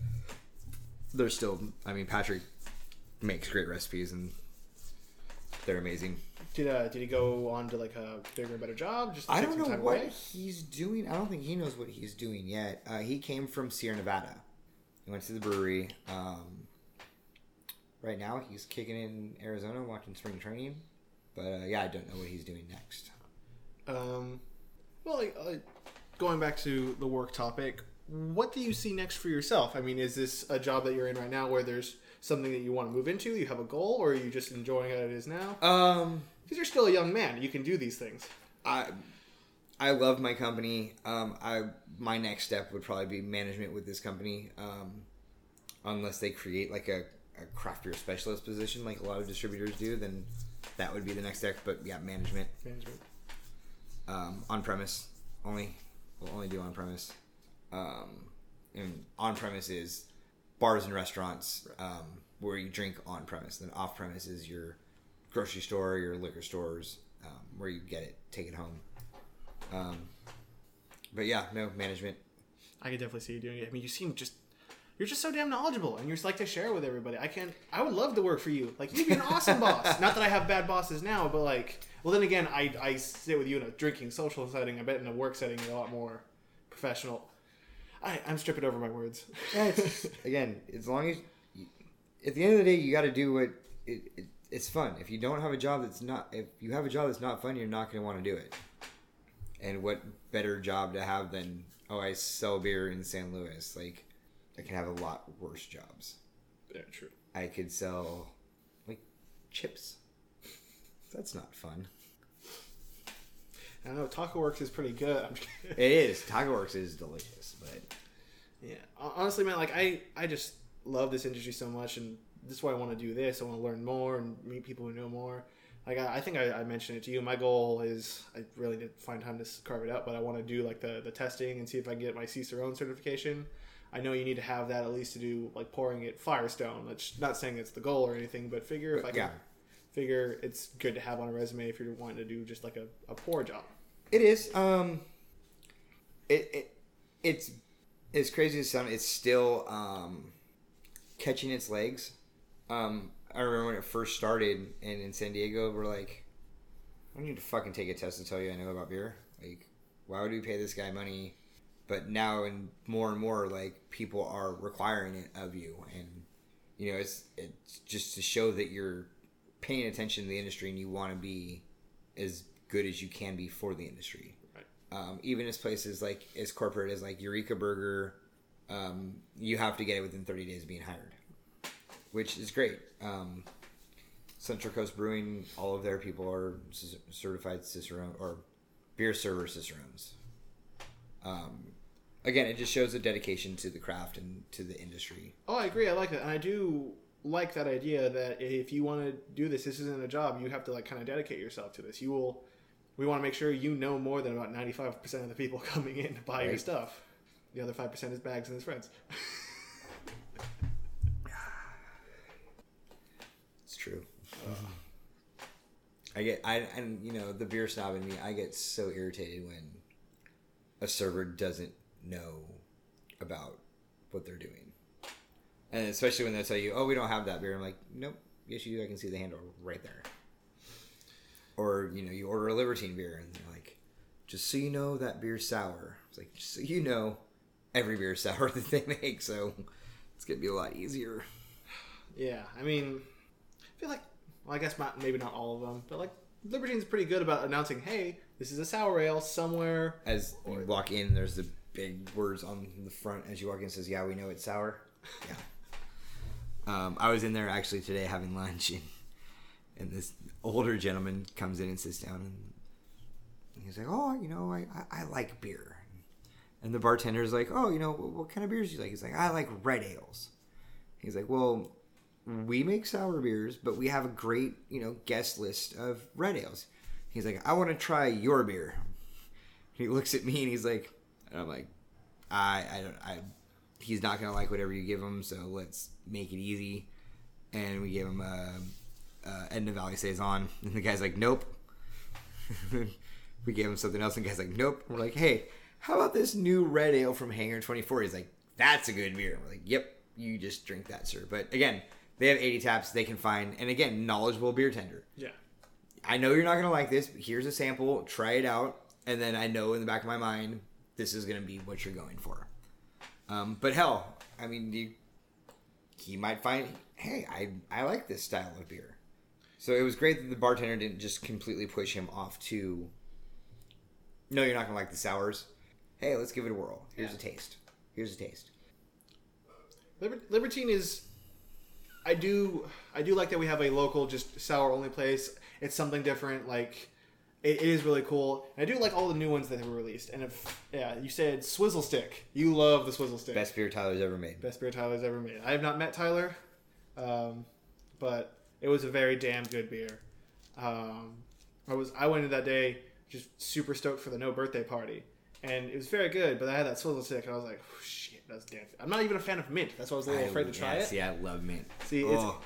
[1.12, 1.58] they're still.
[1.84, 2.42] I mean, Patrick
[3.20, 4.32] makes great recipes, and
[5.64, 6.18] they're amazing.
[6.54, 9.14] Did uh, did he go on to like a bigger and better job?
[9.14, 10.10] Just I don't know what away?
[10.32, 11.08] he's doing.
[11.08, 12.82] I don't think he knows what he's doing yet.
[12.88, 14.34] Uh, he came from Sierra Nevada.
[15.04, 15.90] He went to the Bruery.
[16.08, 16.66] Um,
[18.02, 20.76] right now, he's kicking in Arizona, watching spring training.
[21.36, 23.10] But uh, yeah, I don't know what he's doing next.
[23.86, 24.40] Um,
[25.04, 25.52] well, uh,
[26.18, 29.76] going back to the work topic, what do you see next for yourself?
[29.76, 32.60] I mean, is this a job that you're in right now where there's something that
[32.60, 33.36] you want to move into?
[33.36, 35.56] You have a goal, or are you just enjoying as it is now?
[35.62, 38.26] Um, Because you're still a young man, you can do these things.
[38.64, 38.86] I
[39.78, 40.94] I love my company.
[41.04, 41.64] Um, I
[41.98, 45.02] my next step would probably be management with this company, um,
[45.84, 47.02] unless they create like a,
[47.40, 49.96] a craft beer specialist position, like a lot of distributors do.
[49.96, 50.24] Then
[50.76, 51.56] that would be the next step.
[51.64, 53.00] But yeah, management Management.
[54.08, 55.08] um, on premise
[55.44, 55.76] only.
[56.20, 57.12] We'll only do on premise.
[57.72, 58.08] Um,
[58.74, 60.04] and on premise is
[60.58, 62.04] bars and restaurants um,
[62.40, 63.58] where you drink on premise.
[63.58, 64.76] Then off premise is your
[65.30, 68.80] grocery store, your liquor stores, um, where you get it, take it home.
[69.72, 70.08] Um,
[71.14, 72.16] but yeah, no management.
[72.80, 73.68] I could definitely see you doing it.
[73.68, 74.32] I mean, you seem just
[74.98, 77.18] you're just so damn knowledgeable, and you're just like to share with everybody.
[77.18, 77.52] I can't.
[77.72, 78.74] I would love to work for you.
[78.78, 80.00] Like you'd be an awesome boss.
[80.00, 83.38] Not that I have bad bosses now, but like, well, then again, I I sit
[83.38, 84.78] with you in a drinking social setting.
[84.78, 86.22] I bet in a work setting you're a lot more
[86.70, 87.26] professional.
[88.02, 89.24] I I'm stripping over my words.
[89.54, 91.18] Yeah, it's, again, as long as
[91.54, 91.66] you,
[92.26, 93.50] at the end of the day, you got to do what
[93.86, 94.94] it, it, it's fun.
[95.00, 97.42] If you don't have a job that's not, if you have a job that's not
[97.42, 98.54] fun, you're not going to want to do it.
[99.60, 100.00] And what
[100.32, 103.76] better job to have than oh, I sell beer in San Luis?
[103.76, 104.04] Like,
[104.58, 106.16] I can have a lot worse jobs.
[106.74, 107.08] Yeah, true.
[107.34, 108.28] I could sell
[108.88, 109.00] like
[109.50, 109.96] chips.
[111.14, 111.88] That's not fun.
[113.88, 115.24] I know Taco Works is pretty good.
[115.24, 115.76] I'm just kidding.
[115.78, 116.24] It is.
[116.26, 117.94] Taco Works is delicious, but
[118.60, 122.62] Yeah, honestly, man, like I, I just love this industry so much, and this is
[122.62, 123.40] why I want to do this.
[123.40, 125.44] I want to learn more and meet people who know more.
[125.86, 127.22] Like I, I think I, I mentioned it to you.
[127.22, 130.36] My goal is I really didn't find time to carve it out, but I want
[130.36, 133.46] to do like the the testing and see if I can get my Cicerone certification.
[133.96, 136.84] I know you need to have that at least to do like pouring at Firestone.
[136.86, 139.30] That's not saying it's the goal or anything, but figure if I can Yeah.
[139.92, 142.76] figure it's good to have on a resume if you're wanting to do just like
[142.76, 143.62] a, a pour job.
[144.12, 144.54] It is.
[144.54, 145.00] Um,
[146.28, 146.76] it, it
[147.22, 147.50] it's
[148.12, 148.92] as crazy as it sounds.
[148.92, 150.32] It's still um,
[151.18, 152.12] catching its legs.
[152.68, 156.24] Um, I remember when it first started, and in San Diego, we're like,
[157.14, 159.16] I don't need to fucking take a test to tell you I know about beer.
[159.42, 159.66] Like,
[160.06, 161.34] why would we pay this guy money?
[161.88, 166.08] But now, and more and more, like people are requiring it of you, and
[166.78, 169.06] you know, it's it's just to show that you're
[169.60, 171.62] paying attention to the industry and you want to be
[172.16, 174.34] as good as you can be for the industry.
[174.54, 174.64] Right.
[174.92, 178.14] Um, even as places like as corporate as like Eureka Burger,
[178.68, 181.12] um, you have to get it within 30 days of being hired,
[182.12, 182.78] which is great.
[183.02, 183.44] Um,
[184.38, 188.38] Central Coast Brewing, all of their people are c- certified Cicerone or
[188.96, 190.14] beer server Cicerones.
[191.24, 191.72] Um,
[192.26, 195.34] again, it just shows a dedication to the craft and to the industry.
[195.48, 195.88] Oh, I agree.
[195.88, 196.92] I like that, and I do
[197.24, 200.40] like that idea that if you want to do this, this isn't a job.
[200.42, 202.02] You have to like kind of dedicate yourself to this.
[202.02, 202.42] You will.
[202.96, 205.58] We want to make sure you know more than about ninety-five percent of the people
[205.66, 207.00] coming in to buy your stuff.
[207.54, 208.90] The other five percent is bags and his friends.
[213.64, 214.00] It's true.
[216.14, 218.14] I get I and you know the beer snob in me.
[218.22, 219.72] I get so irritated when
[220.80, 221.72] a server doesn't
[222.08, 222.40] know
[223.20, 223.58] about
[224.10, 224.72] what they're doing,
[225.72, 228.16] and especially when they tell you, "Oh, we don't have that beer." I'm like, "Nope,
[228.48, 228.84] yes you do.
[228.84, 230.02] I can see the handle right there."
[231.56, 233.76] Or you know, you order a Libertine beer, and they're like,
[234.26, 237.16] "Just so you know, that beer's sour." It's like, just so you know,
[237.74, 239.54] every beer's sour that they make, so
[240.14, 241.24] it's gonna be a lot easier.
[242.16, 243.00] yeah, I mean,
[243.62, 244.02] I feel like
[244.44, 246.12] well, I guess not, maybe not all of them, but like
[246.44, 250.92] Libertine's pretty good about announcing, "Hey, this is a sour ale somewhere." As you walk
[250.92, 253.70] in, there's the big words on the front as you walk in.
[253.70, 254.80] Says, "Yeah, we know it's sour."
[255.28, 255.36] Yeah.
[256.66, 258.82] um, I was in there actually today having lunch, and,
[259.78, 260.12] and this
[260.42, 262.32] older gentleman comes in and sits down,
[263.54, 265.76] and he's like, "Oh, you know, I, I, I like beer."
[266.62, 268.90] And the bartender's like, "Oh, you know, what, what kind of beers do you like?"
[268.90, 270.30] He's like, "I like red ales."
[270.98, 271.70] He's like, "Well,
[272.26, 276.36] we make sour beers, but we have a great, you know, guest list of red
[276.36, 276.66] ales."
[277.10, 278.74] He's like, "I want to try your beer."
[279.74, 280.90] He looks at me and he's like,
[281.30, 281.66] and I'm like,
[282.30, 283.18] I, I don't, I,
[283.78, 286.88] he's not gonna like whatever you give him, so let's make it easy.
[287.52, 288.54] And we gave him a,
[289.24, 291.44] a Edna Valley saison, and the guy's like, nope.
[293.46, 294.84] we gave him something else, and the guy's like, nope.
[294.88, 295.44] We're like, hey,
[295.78, 298.02] how about this new red ale from Hangar 24?
[298.02, 299.38] He's like, that's a good beer.
[299.42, 301.26] We're like, yep, you just drink that, sir.
[301.28, 301.82] But again,
[302.18, 305.04] they have 80 taps they can find, and again, knowledgeable beer tender.
[305.16, 305.28] Yeah,
[306.04, 307.08] I know you're not gonna like this.
[307.08, 308.02] But here's a sample.
[308.02, 310.60] Try it out, and then I know in the back of my mind
[310.96, 312.46] this is gonna be what you're going for.
[313.28, 314.90] Um, but hell, I mean, you,
[315.96, 318.96] he might find, hey, I I like this style of beer.
[319.58, 322.88] So it was great that the bartender didn't just completely push him off to.
[324.30, 325.46] No, you're not gonna like the sours.
[325.98, 326.82] Hey, let's give it a whirl.
[326.94, 327.16] Here's Yeah.
[327.16, 327.56] a taste.
[327.94, 328.50] Here's a taste.
[330.00, 331.02] Liber- Libertine is.
[332.04, 332.68] I do.
[332.94, 335.34] I do like that we have a local, just sour only place.
[335.60, 336.46] It's something different.
[336.46, 336.88] Like,
[337.42, 338.46] it, it is really cool.
[338.56, 340.10] And I do like all the new ones that were released.
[340.10, 342.26] And if yeah, you said Swizzle Stick.
[342.32, 343.34] You love the Swizzle Stick.
[343.34, 344.40] Best beer Tyler's ever made.
[344.40, 345.40] Best beer Tyler's ever made.
[345.44, 346.36] I have not met Tyler,
[346.96, 347.44] um,
[347.98, 350.00] but it was a very damn good beer.
[350.58, 351.14] Um,
[351.68, 355.02] I was I went in that day just super stoked for the no birthday party,
[355.42, 356.38] and it was very good.
[356.38, 358.62] But I had that swizzle stick, and I was like, "Oh, shit, that's damn.
[358.80, 359.72] I'm not even a fan of mint.
[359.78, 360.96] That's why I was a little afraid to try yes, it.
[360.96, 361.66] Yeah, I love mint.
[361.84, 362.40] See, it's, oh,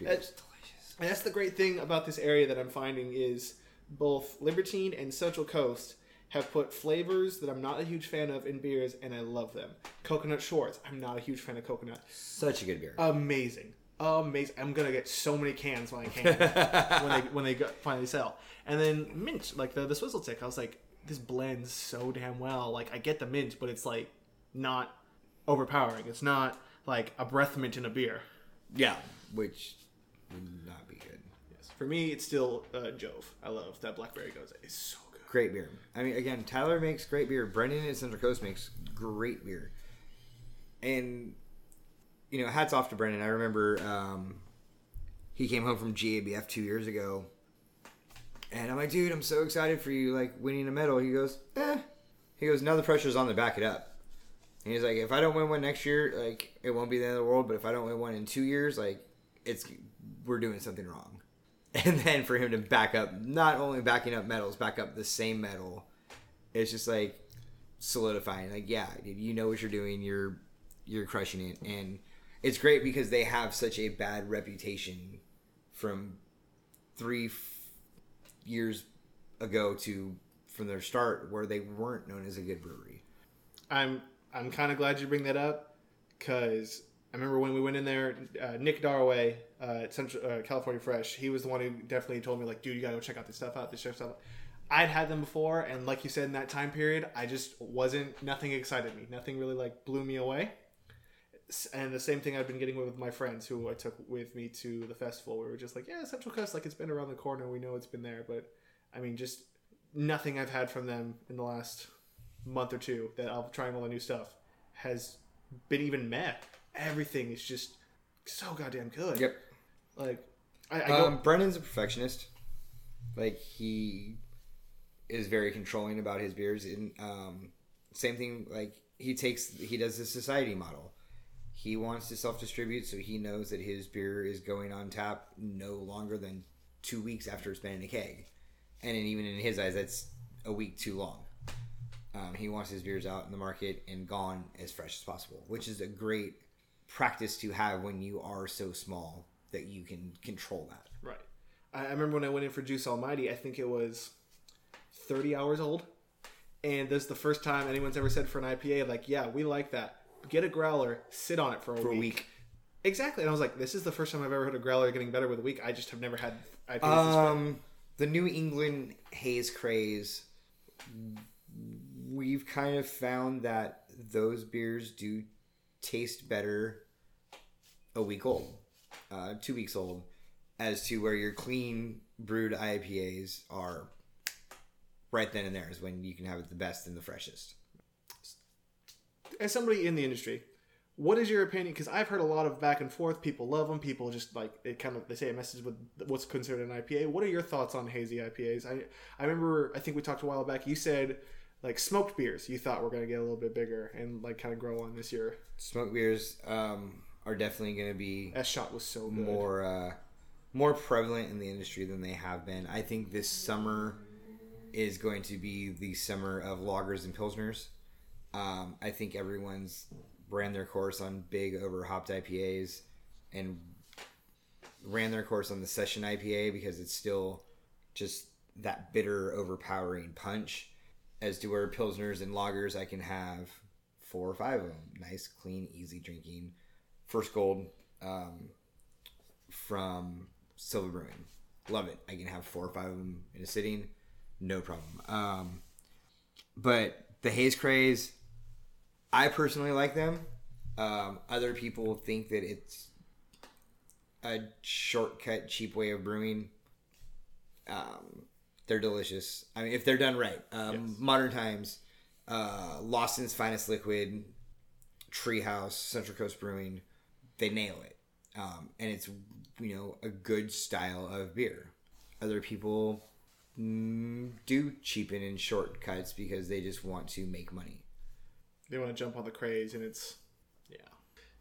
[0.00, 0.94] It's- delicious.
[0.98, 3.54] And that's the great thing about this area that I'm finding is
[3.98, 5.94] both Libertine and Central Coast
[6.30, 9.52] have put flavors that I'm not a huge fan of in beers, and I love
[9.52, 9.70] them.
[10.02, 10.80] Coconut Shorts.
[10.88, 12.00] I'm not a huge fan of coconut.
[12.10, 12.94] Such a good beer.
[12.98, 14.54] Amazing, amazing.
[14.58, 18.36] I'm gonna get so many cans when I can when they when they finally sell.
[18.66, 20.42] And then mint, like the the swizzle tick.
[20.42, 22.70] I was like, this blends so damn well.
[22.70, 24.10] Like I get the mint, but it's like
[24.54, 24.96] not
[25.46, 26.06] overpowering.
[26.06, 28.22] It's not like a breath mint in a beer.
[28.74, 28.96] yeah,
[29.34, 29.74] which
[30.32, 31.18] would not be good.
[31.50, 31.70] Yes.
[31.82, 33.28] For me, it's still uh, Jove.
[33.42, 34.52] I love that blackberry Gose.
[34.62, 35.20] It's so good.
[35.26, 35.68] Great beer.
[35.96, 37.44] I mean, again, Tyler makes great beer.
[37.44, 39.72] Brendan at Central Coast makes great beer.
[40.80, 41.34] And,
[42.30, 43.20] you know, hats off to Brendan.
[43.20, 44.36] I remember um,
[45.34, 47.24] he came home from GABF two years ago.
[48.52, 50.98] And I'm like, dude, I'm so excited for you, like, winning a medal.
[50.98, 51.78] He goes, eh.
[52.36, 53.96] He goes, now the pressure's on to back it up.
[54.64, 57.06] And he's like, if I don't win one next year, like, it won't be the
[57.06, 57.48] end of the world.
[57.48, 59.04] But if I don't win one in two years, like,
[59.44, 59.66] it's,
[60.24, 61.18] we're doing something wrong.
[61.86, 65.04] And then for him to back up, not only backing up medals, back up the
[65.04, 65.86] same medal,
[66.52, 67.18] it's just like
[67.78, 68.52] solidifying.
[68.52, 70.02] Like, yeah, you know what you're doing.
[70.02, 70.36] You're
[70.84, 71.98] you're crushing it, and
[72.42, 75.20] it's great because they have such a bad reputation
[75.72, 76.18] from
[76.96, 77.60] three f-
[78.44, 78.84] years
[79.40, 80.14] ago to
[80.46, 83.02] from their start, where they weren't known as a good brewery.
[83.70, 84.02] I'm
[84.34, 85.76] I'm kind of glad you bring that up
[86.18, 86.82] because
[87.12, 90.80] I remember when we went in there, uh, Nick Darway uh, at Central uh, California
[90.80, 91.14] Fresh.
[91.14, 93.26] He was the one who definitely told me like, dude, you gotta go check out
[93.26, 93.70] this stuff out.
[93.70, 94.12] This stuff.
[94.70, 98.22] I'd had them before, and like you said in that time period, I just wasn't.
[98.22, 99.06] Nothing excited me.
[99.10, 100.52] Nothing really like blew me away.
[101.74, 104.48] And the same thing I've been getting with my friends who I took with me
[104.48, 105.38] to the festival.
[105.38, 107.46] We were just like, yeah, Central Coast, like it's been around the corner.
[107.46, 108.50] We know it's been there, but
[108.96, 109.42] I mean, just
[109.92, 111.88] nothing I've had from them in the last
[112.46, 114.34] month or two that I'll trying all the new stuff
[114.72, 115.18] has
[115.68, 116.44] been even met.
[116.74, 117.76] Everything is just
[118.24, 119.20] so goddamn good.
[119.20, 119.36] Yep.
[119.96, 120.24] Like
[120.70, 122.26] I, I go, Um, Brennan's a perfectionist.
[123.16, 124.16] Like he
[125.08, 126.64] is very controlling about his beers.
[126.64, 127.48] And um,
[127.92, 128.46] same thing.
[128.50, 130.92] Like he takes, he does the Societe model.
[131.54, 135.28] He wants to self distribute, so he knows that his beer is going on tap
[135.36, 136.44] no longer than
[136.80, 138.26] two weeks after it's been in a keg.
[138.82, 140.06] And even in his eyes, that's
[140.44, 141.20] a week too long.
[142.14, 145.44] Um, he wants his beers out in the market and gone as fresh as possible,
[145.46, 146.34] which is a great
[146.94, 150.88] practice to have when you are so small that you can control that.
[151.02, 151.16] right.
[151.74, 153.30] I, remember when I went in for Juice Almighty.
[153.30, 154.10] I think it was
[155.08, 155.82] thirty hours old,
[156.64, 159.42] and this is the first time anyone's ever said for an IPA like, yeah, we
[159.44, 159.96] like that.
[160.28, 162.00] Get a growler, sit on it for a, For a week.
[162.00, 162.26] week.
[162.84, 163.22] Exactly.
[163.22, 165.10] And I was like, this is the first time I've ever heard a growler getting
[165.10, 165.60] better with a week.
[165.64, 166.34] I just have never had
[166.68, 166.80] IPAs.
[166.80, 166.82] this.
[167.16, 167.58] Um,
[167.96, 170.22] the New England haze craze.
[172.10, 175.22] We've kind of found that those beers do
[175.82, 176.84] taste better
[177.94, 178.56] a week old,
[179.10, 180.04] uh, two weeks old,
[180.58, 183.88] as to where your clean brewed IPAs are.
[185.10, 187.54] Right then and there is when you can have it the best and the freshest.
[189.38, 190.42] as somebody in the industry,
[190.96, 191.72] what is your opinion?
[191.74, 193.20] Because I've heard a lot of back and forth.
[193.20, 193.78] People love them.
[193.78, 194.78] People just like it.
[194.78, 197.08] Kind of they say it messes with what's considered an IPA.
[197.08, 198.66] What are your thoughts on hazy IPAs?
[198.66, 198.84] I
[199.18, 200.66] I remember I think we talked a while back.
[200.66, 201.18] You said
[201.62, 202.48] like smoked beers.
[202.48, 204.80] You thought were going to get a little bit bigger and like kind of grow
[204.80, 205.38] on this year.
[205.56, 209.24] Smoked beers um, are definitely going to be S shot was so good.
[209.24, 209.92] more uh,
[210.52, 212.66] more prevalent in the industry than they have been.
[212.66, 213.98] I think this summer
[214.72, 217.66] is going to be the summer of lagers and pilsners.
[218.34, 219.86] Um, I think everyone's
[220.30, 222.80] ran their course on big over hopped IPAs
[223.34, 223.60] and
[224.82, 227.42] ran their course on the session IPA because it's still
[227.94, 230.71] just that bitter, overpowering punch.
[231.22, 233.48] As to where pilsners and lagers, I can have
[234.00, 234.90] four or five of them.
[235.00, 236.50] Nice, clean, easy drinking.
[237.06, 237.66] First gold
[238.02, 238.48] um,
[239.48, 241.24] from Silver Brewing.
[241.68, 241.98] Love it.
[242.08, 243.86] I can have four or five of them in a sitting,
[244.40, 245.00] no problem.
[245.06, 245.62] Um,
[246.56, 248.10] but the haze craze,
[249.12, 250.26] I personally like them.
[250.76, 252.88] Um, other people think that it's
[254.24, 256.50] a shortcut, cheap way of brewing.
[257.68, 258.24] Um,
[258.72, 259.44] they're delicious.
[259.54, 260.40] I mean, if they're done right.
[260.50, 260.98] Um, Yes.
[260.98, 261.78] Modern times,
[262.26, 264.24] uh, Lawson's Finest Liquid,
[265.10, 266.80] Treehouse, Central Coast Brewing,
[267.36, 267.98] they nail it.
[268.34, 269.10] Um, and it's,
[269.60, 271.72] you know, a good style of beer.
[272.22, 273.04] Other people
[273.60, 277.82] mm, do cheapen in shortcuts because they just want to make money.
[278.70, 280.16] they want to jump on the craze and it's
[280.70, 280.76] yeah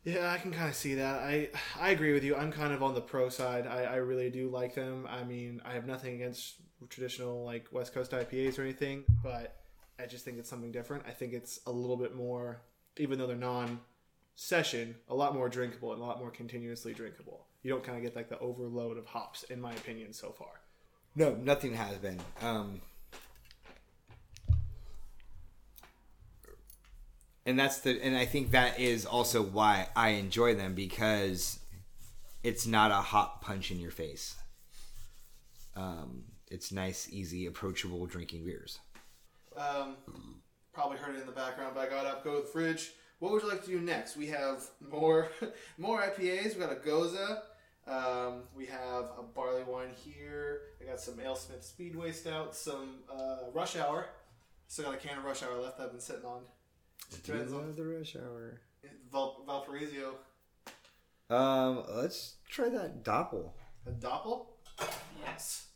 [0.04, 1.48] yeah i can kind of see that i
[1.80, 4.50] i agree with you i'm kind of on the pro side i i really do
[4.50, 6.56] like them i mean i have nothing against
[6.90, 9.58] traditional like west coast ipas or anything but
[10.00, 12.62] i just think it's something different i think it's a little bit more
[12.98, 17.46] even though they're non-session, a lot more drinkable and a lot more continuously drinkable.
[17.64, 20.62] You don't kind of get like the overload of hops, in my opinion, so far.
[21.16, 22.20] No, nothing has been.
[22.42, 22.82] Um,
[27.46, 31.60] and that's the, and I think that is also why I enjoy them because
[32.44, 34.36] it's not a hot punch in your face.
[35.76, 38.80] Um, it's nice, easy, approachable drinking beers.
[39.58, 39.96] Um,
[40.74, 42.92] probably heard it in the background, but I got up, go to the fridge.
[43.20, 44.18] What would you like to do next?
[44.18, 45.30] We have more
[45.78, 46.56] more IPAs.
[46.56, 47.38] We got a Gose.
[47.88, 50.62] Um, we have a barley wine here.
[50.82, 54.06] I got some AleSmith Speedway Stout, some uh, Rush Hour.
[54.68, 55.80] Still got a can of Rush Hour left.
[55.80, 56.42] I've been sitting on.
[57.24, 58.62] Depends on the rush hour.
[59.12, 60.16] Val- Valparaiso.
[61.30, 63.52] Um, let's try that doppel.
[63.86, 64.46] A Doppel?
[65.22, 65.68] Yes.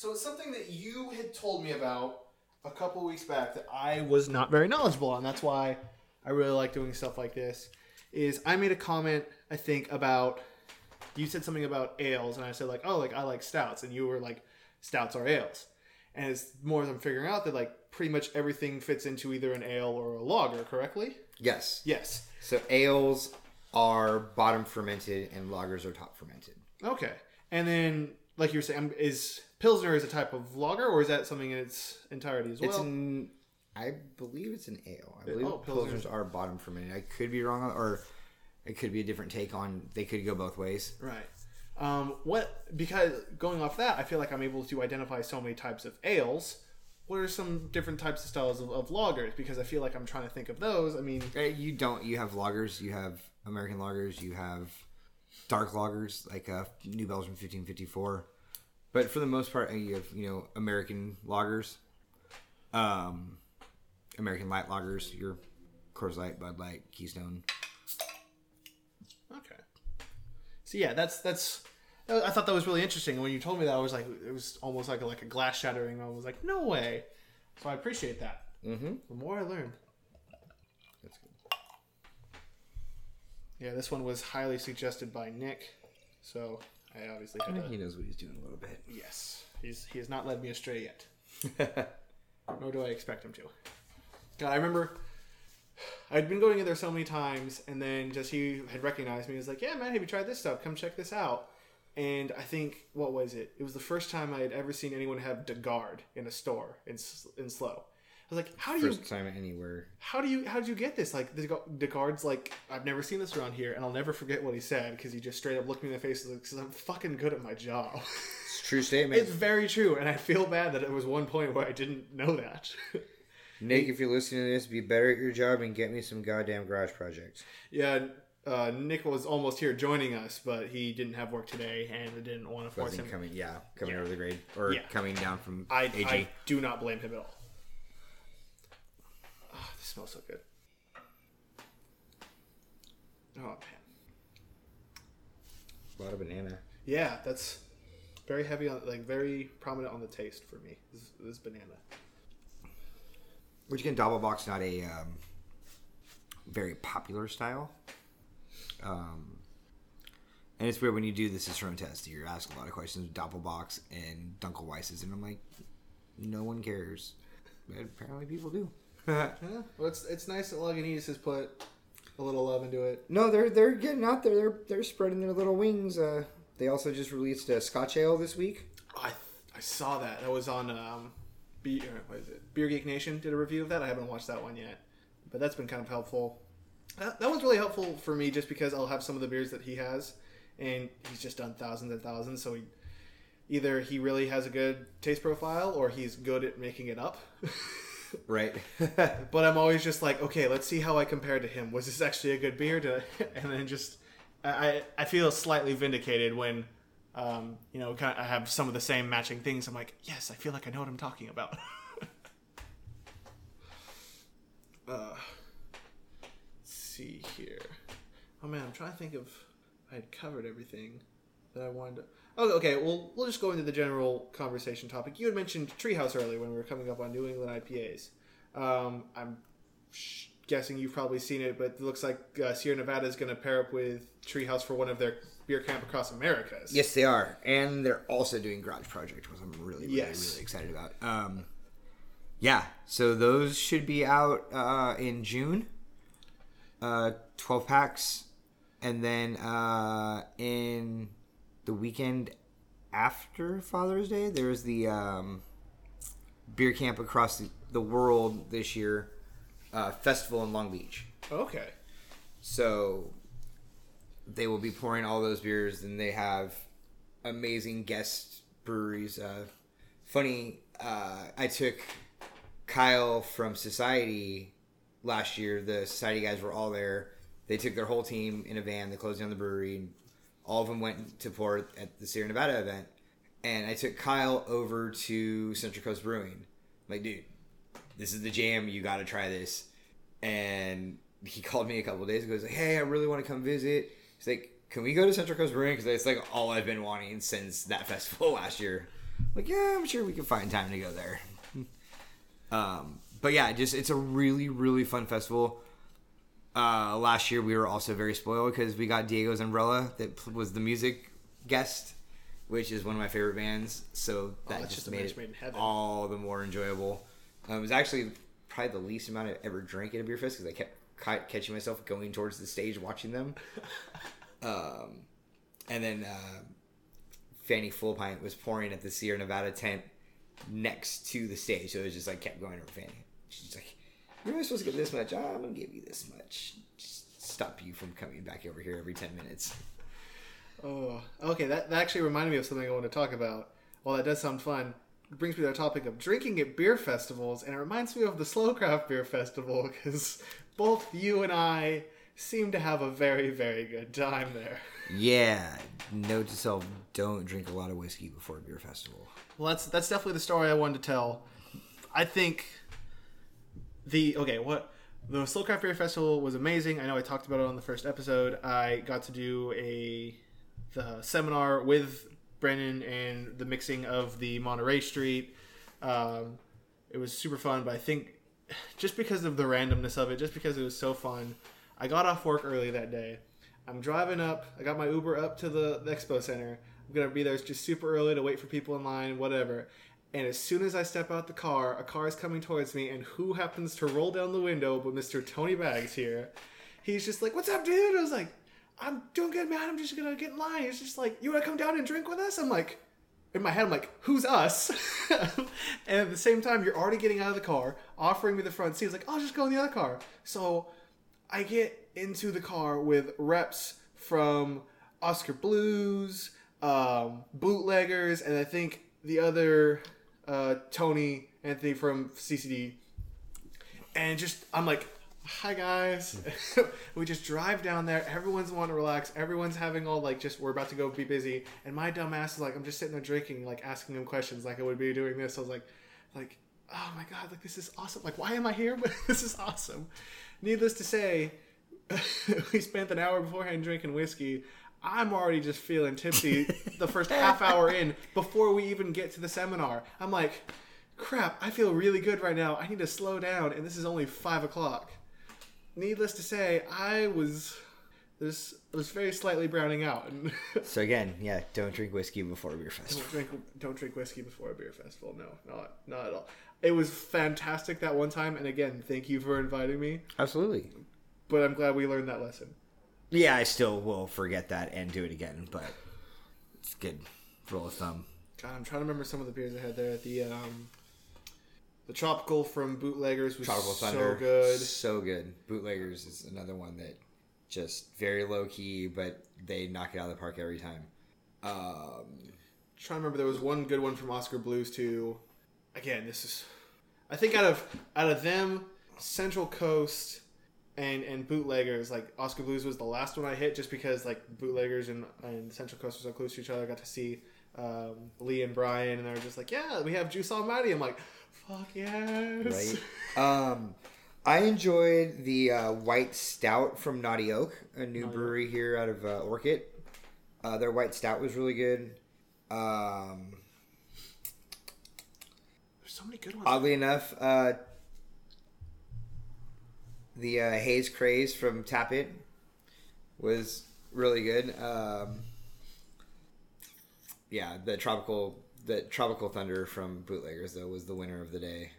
[0.00, 2.20] So it's something that you had told me about
[2.64, 5.22] a couple weeks back that I was not very knowledgeable on.
[5.22, 5.76] That's why
[6.24, 7.68] I really like doing stuff like this.
[8.10, 10.40] Is I made a comment I think about
[11.16, 13.92] you said something about ales and I said like oh like I like stouts and
[13.92, 14.42] you were like
[14.80, 15.66] stouts are ales.
[16.14, 19.52] And it's more as I'm figuring out that like pretty much everything fits into either
[19.52, 21.18] an ale or a lager, correctly?
[21.36, 21.82] Yes.
[21.84, 22.26] Yes.
[22.40, 23.34] So ales
[23.74, 26.54] are bottom fermented and lagers are top fermented.
[26.82, 27.12] Okay.
[27.50, 31.08] And then, like you were saying, is Pilsner is a type of lager, or is
[31.08, 32.70] that something in its entirety as well?
[32.70, 33.30] It's an,
[33.76, 35.18] I believe it's an ale.
[35.22, 36.12] I believe oh, pilsners Pilsners.
[36.12, 36.96] are bottom fermented.
[36.96, 38.02] I could be wrong, or
[38.64, 39.82] it could be a different take on.
[39.94, 40.94] They could go both ways.
[41.00, 41.26] right.
[41.78, 45.54] Um, what because going off that, I feel like I'm able to identify so many
[45.54, 46.58] types of ales.
[47.06, 49.34] What are some different types of styles of, of lagers?
[49.34, 50.94] Because I feel like I'm trying to think of those.
[50.94, 52.04] I mean, Uh, You don't.
[52.04, 52.80] You have lagers.
[52.82, 54.20] You have American lagers.
[54.20, 54.70] You have
[55.48, 58.26] dark lagers like uh, New Belgium 1554.
[58.92, 61.76] But for the most part, you have you know American lagers,
[62.72, 63.38] um,
[64.18, 65.16] American light lagers.
[65.18, 65.36] Your
[65.94, 67.44] Coors Light, Bud Light, Keystone.
[69.30, 69.60] okay.
[70.64, 71.62] So yeah, that's that's.
[72.08, 73.14] I thought that was really interesting.
[73.14, 75.22] And when you told me that, I was like, it was almost like a, like
[75.22, 76.00] a glass shattering.
[76.00, 77.04] I was like, no way.
[77.62, 78.42] So I appreciate that.
[78.66, 78.94] Mm-hmm.
[79.08, 79.72] The more I learned.
[81.02, 81.30] That's good.
[83.60, 85.68] Yeah, this one was highly suggested by Nick,
[86.22, 86.58] so
[86.94, 87.64] I obviously had.
[87.70, 88.80] He knows what he's doing a little bit.
[88.88, 91.88] Yes, he's he has not led me astray yet,
[92.60, 93.42] nor do I expect him to.
[94.38, 94.96] God, I remember
[96.10, 99.34] I'd been going in there so many times, and then just he had recognized me.
[99.34, 100.62] He was like, "Yeah, man, have you tried this stuff?
[100.62, 101.48] Come check this out."
[101.96, 103.52] And I think what was it?
[103.58, 106.30] It was the first time I had ever seen anyone have de Garde in a
[106.30, 106.96] store in
[107.36, 107.84] in SLO.
[108.30, 109.86] I was like, "How do you First time anywhere.
[109.98, 111.12] how do you how did you get this?
[111.12, 114.40] Like the the guard's like I've never seen this around here, and I'll never forget
[114.42, 116.60] what he said because he just straight up looked me in the face and said,
[116.60, 119.20] "I'm fucking good at my job." It's a true statement.
[119.20, 122.14] it's very true, and I feel bad that it was one point where I didn't
[122.14, 122.70] know that.
[123.60, 126.22] Nick, if you're listening to this, be better at your job and get me some
[126.22, 127.42] goddamn garage projects.
[127.70, 128.06] yeah,
[128.46, 132.20] uh, Nick was almost here joining us, but he didn't have work today, and I
[132.20, 133.10] didn't want to force Wasn't him.
[133.12, 134.00] coming, yeah, coming Yeah.
[134.00, 134.80] over the grade or Yeah.
[134.88, 136.06] coming down from I, AG.
[136.06, 137.34] I do not blame him at all.
[139.90, 140.38] Smells so good.
[143.36, 143.56] Oh man.
[145.98, 146.58] A lot of banana.
[146.86, 147.58] Yeah, that's
[148.28, 150.76] very heavy on, like very prominent on the taste for me.
[150.92, 151.64] This, this banana.
[153.66, 155.18] Which again, Doppelbock's not a um,
[156.46, 157.72] very popular style.
[158.84, 159.38] Um,
[160.60, 162.06] and it's weird when you do the Cicerone test.
[162.06, 165.40] You're asked a lot of questions with Doppelbocks and Dunkelweisses, and I'm like,
[166.16, 167.14] no one cares.
[167.68, 168.70] But apparently people do.
[169.08, 169.30] Yeah,
[169.78, 171.62] well, it's it's nice that Lagunitas has put
[172.18, 173.04] a little love into it.
[173.08, 174.34] no, they're they're getting out there.
[174.36, 175.98] They're they're spreading their little wings.
[175.98, 176.24] Uh,
[176.58, 178.66] they also just released a Scotch Ale this week.
[178.96, 179.10] I
[179.56, 180.20] I saw that.
[180.20, 181.12] That was on um,
[181.62, 182.42] Be- what is it?
[182.54, 183.82] Beer Geek Nation did a review of that.
[183.82, 184.78] I haven't watched that one yet,
[185.30, 186.40] but that's been kind of helpful.
[186.98, 189.50] That, that one's really helpful for me just because I'll have some of the beers
[189.50, 190.14] that he has,
[190.58, 192.42] and he's just done thousands and thousands.
[192.42, 192.62] So he,
[193.48, 197.16] either he really has a good taste profile, or he's good at making it up.
[198.26, 198.54] Right.
[199.30, 201.70] But I'm always just like, okay, let's see how I compare to him.
[201.70, 203.04] Was this actually a good beer?
[203.20, 203.98] I, and then just,
[204.44, 206.64] I, I feel slightly vindicated when,
[207.14, 209.68] um, you know, kind of, I have some of the same matching things.
[209.68, 211.56] I'm like, yes, I feel like I know what I'm talking about.
[214.88, 215.14] uh,
[216.64, 217.60] see here.
[218.42, 219.28] Oh man, I'm trying to think of.
[219.92, 221.00] I had covered everything
[221.54, 222.04] that I wanted to.
[222.38, 222.76] Oh, okay.
[222.76, 225.18] Well, we'll just go into the general conversation topic.
[225.20, 228.08] You had mentioned Treehouse earlier when we were coming up on New England IPAs.
[228.54, 229.36] Um, I'm
[229.90, 233.28] sh- guessing you've probably seen it, but it looks like uh, Sierra Nevada is going
[233.28, 236.74] to pair up with Treehouse for one of their beer camp across Americas.
[236.74, 240.30] Yes, they are, and they're also doing Garage Project, which I'm really, really, Yes.
[240.32, 240.92] really excited about.
[241.02, 241.44] Um,
[242.38, 245.66] Yeah, so those should be out uh, in June.
[246.80, 248.24] Uh, 12 packs.
[248.82, 251.10] And then uh, in
[251.70, 252.32] the weekend
[252.92, 255.40] after Father's Day, there's the um,
[256.56, 259.12] beer camp across the, the world this year
[259.72, 261.06] uh, festival in Long Beach.
[261.30, 261.68] Okay.
[262.40, 263.12] So
[264.26, 266.56] they will be pouring all those beers, and they have
[267.22, 269.20] amazing guest breweries.
[269.20, 269.44] Uh,
[270.06, 271.76] funny, uh, I took
[272.66, 274.54] Kyle from Societe
[275.04, 275.62] last year.
[275.62, 277.12] The Societe guys were all there.
[277.46, 278.90] They took their whole team in a van.
[278.90, 279.90] They closed down the brewery, and
[280.50, 282.88] all of them went to pour at the Sierra Nevada event.
[283.44, 286.32] And I took Kyle over to Central Coast Brewing.
[286.32, 287.22] I'm like, dude,
[287.96, 288.68] this is the jam.
[288.68, 289.66] You got to try this.
[290.22, 292.32] And he called me a couple days ago.
[292.32, 293.96] He's like, hey, I really want to come visit.
[294.18, 295.74] He's like, can we go to Central Coast Brewing?
[295.76, 298.88] Because it's like all I've been wanting since that festival last year.
[299.20, 301.20] I'm like, yeah, I'm sure we can find time to go there.
[302.50, 305.60] um, but yeah, just it's a really really fun festival.
[306.54, 310.52] Uh, last year we were also very spoiled because we got Diego's Umbrella that was
[310.52, 311.10] the music
[311.46, 311.94] guest,
[312.48, 313.82] which is one of my favorite bands.
[313.92, 317.06] So that that's just just made it made all the more enjoyable.
[317.48, 318.10] Um, it was actually
[318.48, 321.24] probably the least amount I've ever drank at a beer fest because I kept ca-
[321.28, 323.34] catching myself going towards the stage watching them.
[324.42, 324.98] um,
[325.68, 326.40] and then uh,
[327.44, 329.82] Fanny Full Pint was pouring at the Sierra Nevada tent
[330.48, 333.04] next to the stage, so it was just like kept going over Fanny.
[333.28, 333.69] She's like,
[334.24, 335.12] "You're only supposed to get this much.
[335.12, 336.54] Oh, I'm gonna give you this much.
[336.76, 339.54] Just stop you from coming back over here every ten minutes."
[340.62, 341.46] Oh, okay.
[341.46, 343.50] That, that actually reminded me of something I want to talk about.
[343.84, 344.74] Well, that does sound fun.
[345.10, 348.02] It brings me to the topic of drinking at beer festivals, and it reminds me
[348.02, 350.22] of the SLO Craft Beer Festival because
[350.56, 354.58] both you and I seem to have a very, very good time there.
[354.92, 355.56] Yeah,
[355.90, 359.06] note to self: don't drink a lot of whiskey before a beer festival.
[359.38, 361.22] Well, that's that's definitely the story I wanted to tell.
[361.94, 362.44] I think
[363.86, 364.72] the okay, what
[365.08, 366.80] the SLO Craft Beer Festival was amazing.
[366.80, 368.38] I know I talked about it on the first episode.
[368.44, 370.14] I got to do a
[370.74, 372.06] the seminar with
[372.38, 375.34] Brennan and the mixing of the Monterey Street.
[375.82, 376.38] Um,
[376.90, 378.14] it was super fun, but I think
[378.76, 381.34] just because of the randomness of it, just because it was so fun,
[381.78, 383.18] I got off work early that day.
[383.66, 384.46] I'm driving up.
[384.58, 386.58] I got my Uber up to the, the expo center.
[386.88, 389.68] I'm gonna be there just super early to wait for people in line, whatever.
[390.12, 392.88] And as soon as I step out the car, a car is coming towards me,
[392.88, 395.24] and who happens to roll down the window but Mr.
[395.24, 396.30] Tony Bags here?
[396.82, 398.28] He's just like, "What's up, dude?" I was like,
[398.80, 399.68] "I'm don't get mad.
[399.68, 402.08] I'm just gonna get in line." He's just like, "You wanna come down and drink
[402.08, 402.78] with us?" I'm like,
[403.32, 404.70] in my head, I'm like, "Who's us?"
[405.10, 408.50] and at the same time, you're already getting out of the car, offering me the
[408.50, 408.86] front seat.
[408.86, 410.66] He's like, "I'll just go in the other car." So
[411.30, 414.62] I get into the car with reps from
[415.02, 416.30] Oskar Blues,
[416.62, 419.82] um, bootleggers, and I think the other
[420.30, 422.74] uh, Tony Anthony from CCD.
[423.96, 424.86] And just, I'm like,
[425.24, 426.22] hi guys.
[426.94, 428.06] we just drive down there.
[428.08, 429.12] Everyone's wanting to relax.
[429.16, 431.44] Everyone's having all like, just, we're about to go be busy.
[431.64, 434.44] And my dumb ass is like, I'm just sitting there drinking, like asking him questions
[434.44, 435.36] like I would be doing this.
[435.36, 435.66] I was like,
[436.14, 436.38] like,
[436.72, 438.02] oh my god, like this is awesome.
[438.04, 438.76] Like, why am I here?
[438.80, 439.88] But this is awesome.
[440.42, 441.32] Needless to say,
[442.52, 444.44] we spent an hour beforehand drinking whiskey.
[444.82, 446.44] I'm already just feeling tipsy
[446.78, 449.82] the first half hour in before we even get to the seminar.
[450.00, 450.42] I'm like,
[450.96, 452.56] crap, I feel really good right now.
[452.56, 454.90] I need to slow down, and this is only five o'clock.
[455.76, 457.56] Needless to say, I was
[458.20, 460.12] this was very slightly browning out.
[460.62, 463.02] So again, yeah, don't drink whiskey before a beer festival.
[463.02, 465.14] don't drink don't drink whiskey before a beer festival.
[465.18, 466.28] No, not not at all.
[466.62, 470.00] It was fantastic that one time, and again, thank you for inviting me.
[470.18, 470.66] Absolutely.
[471.28, 472.54] But I'm glad we learned that lesson.
[473.10, 475.64] Yeah, I still will forget that and do it again, but
[476.60, 477.00] it's good.
[477.50, 478.04] Rule of thumb.
[478.40, 479.96] God, I'm trying to remember some of the beers I had there.
[479.96, 480.68] The um,
[481.88, 484.14] the tropical from Bootleggers was Tropical Thunder.
[484.14, 484.60] so good.
[484.60, 485.34] So good.
[485.48, 486.96] Bootleggers is another one that
[487.48, 490.82] just very low key, but they knock it out of the park every time.
[491.42, 492.04] Um,
[492.76, 495.16] trying to remember there was one good one from Oskar Blues too.
[495.74, 496.44] Again, this is
[497.10, 498.66] I think out of out of them,
[498.98, 500.20] Central Coast
[500.76, 504.22] and and bootleggers like Oskar Blues was the last one I hit just because like
[504.38, 506.62] bootleggers and and Central Coast were so close to each other.
[506.62, 507.22] I got to see
[507.58, 510.80] um, Lee and Brian, and they were just like, "Yeah, we have Juice Almighty." I'm
[510.80, 510.98] like,
[511.48, 512.76] "Fuck yes!"
[513.16, 513.16] right?
[513.52, 513.74] um,
[514.24, 518.88] I enjoyed the uh, white stout from Naughty Oak, a new Naughty brewery here out
[518.88, 519.62] of uh, Orcutt.
[520.42, 521.90] Uh, their white stout was really good.
[522.50, 523.34] Um,
[525.80, 526.46] There's so many good ones.
[526.46, 527.54] oddly enough, uh,
[530.20, 532.10] the uh, Haze Craze from Tap It
[533.18, 534.54] was really good.
[534.60, 535.20] Um,
[537.30, 541.70] yeah, the tropical the tropical thunder from Bootleggers though was the winner of the day.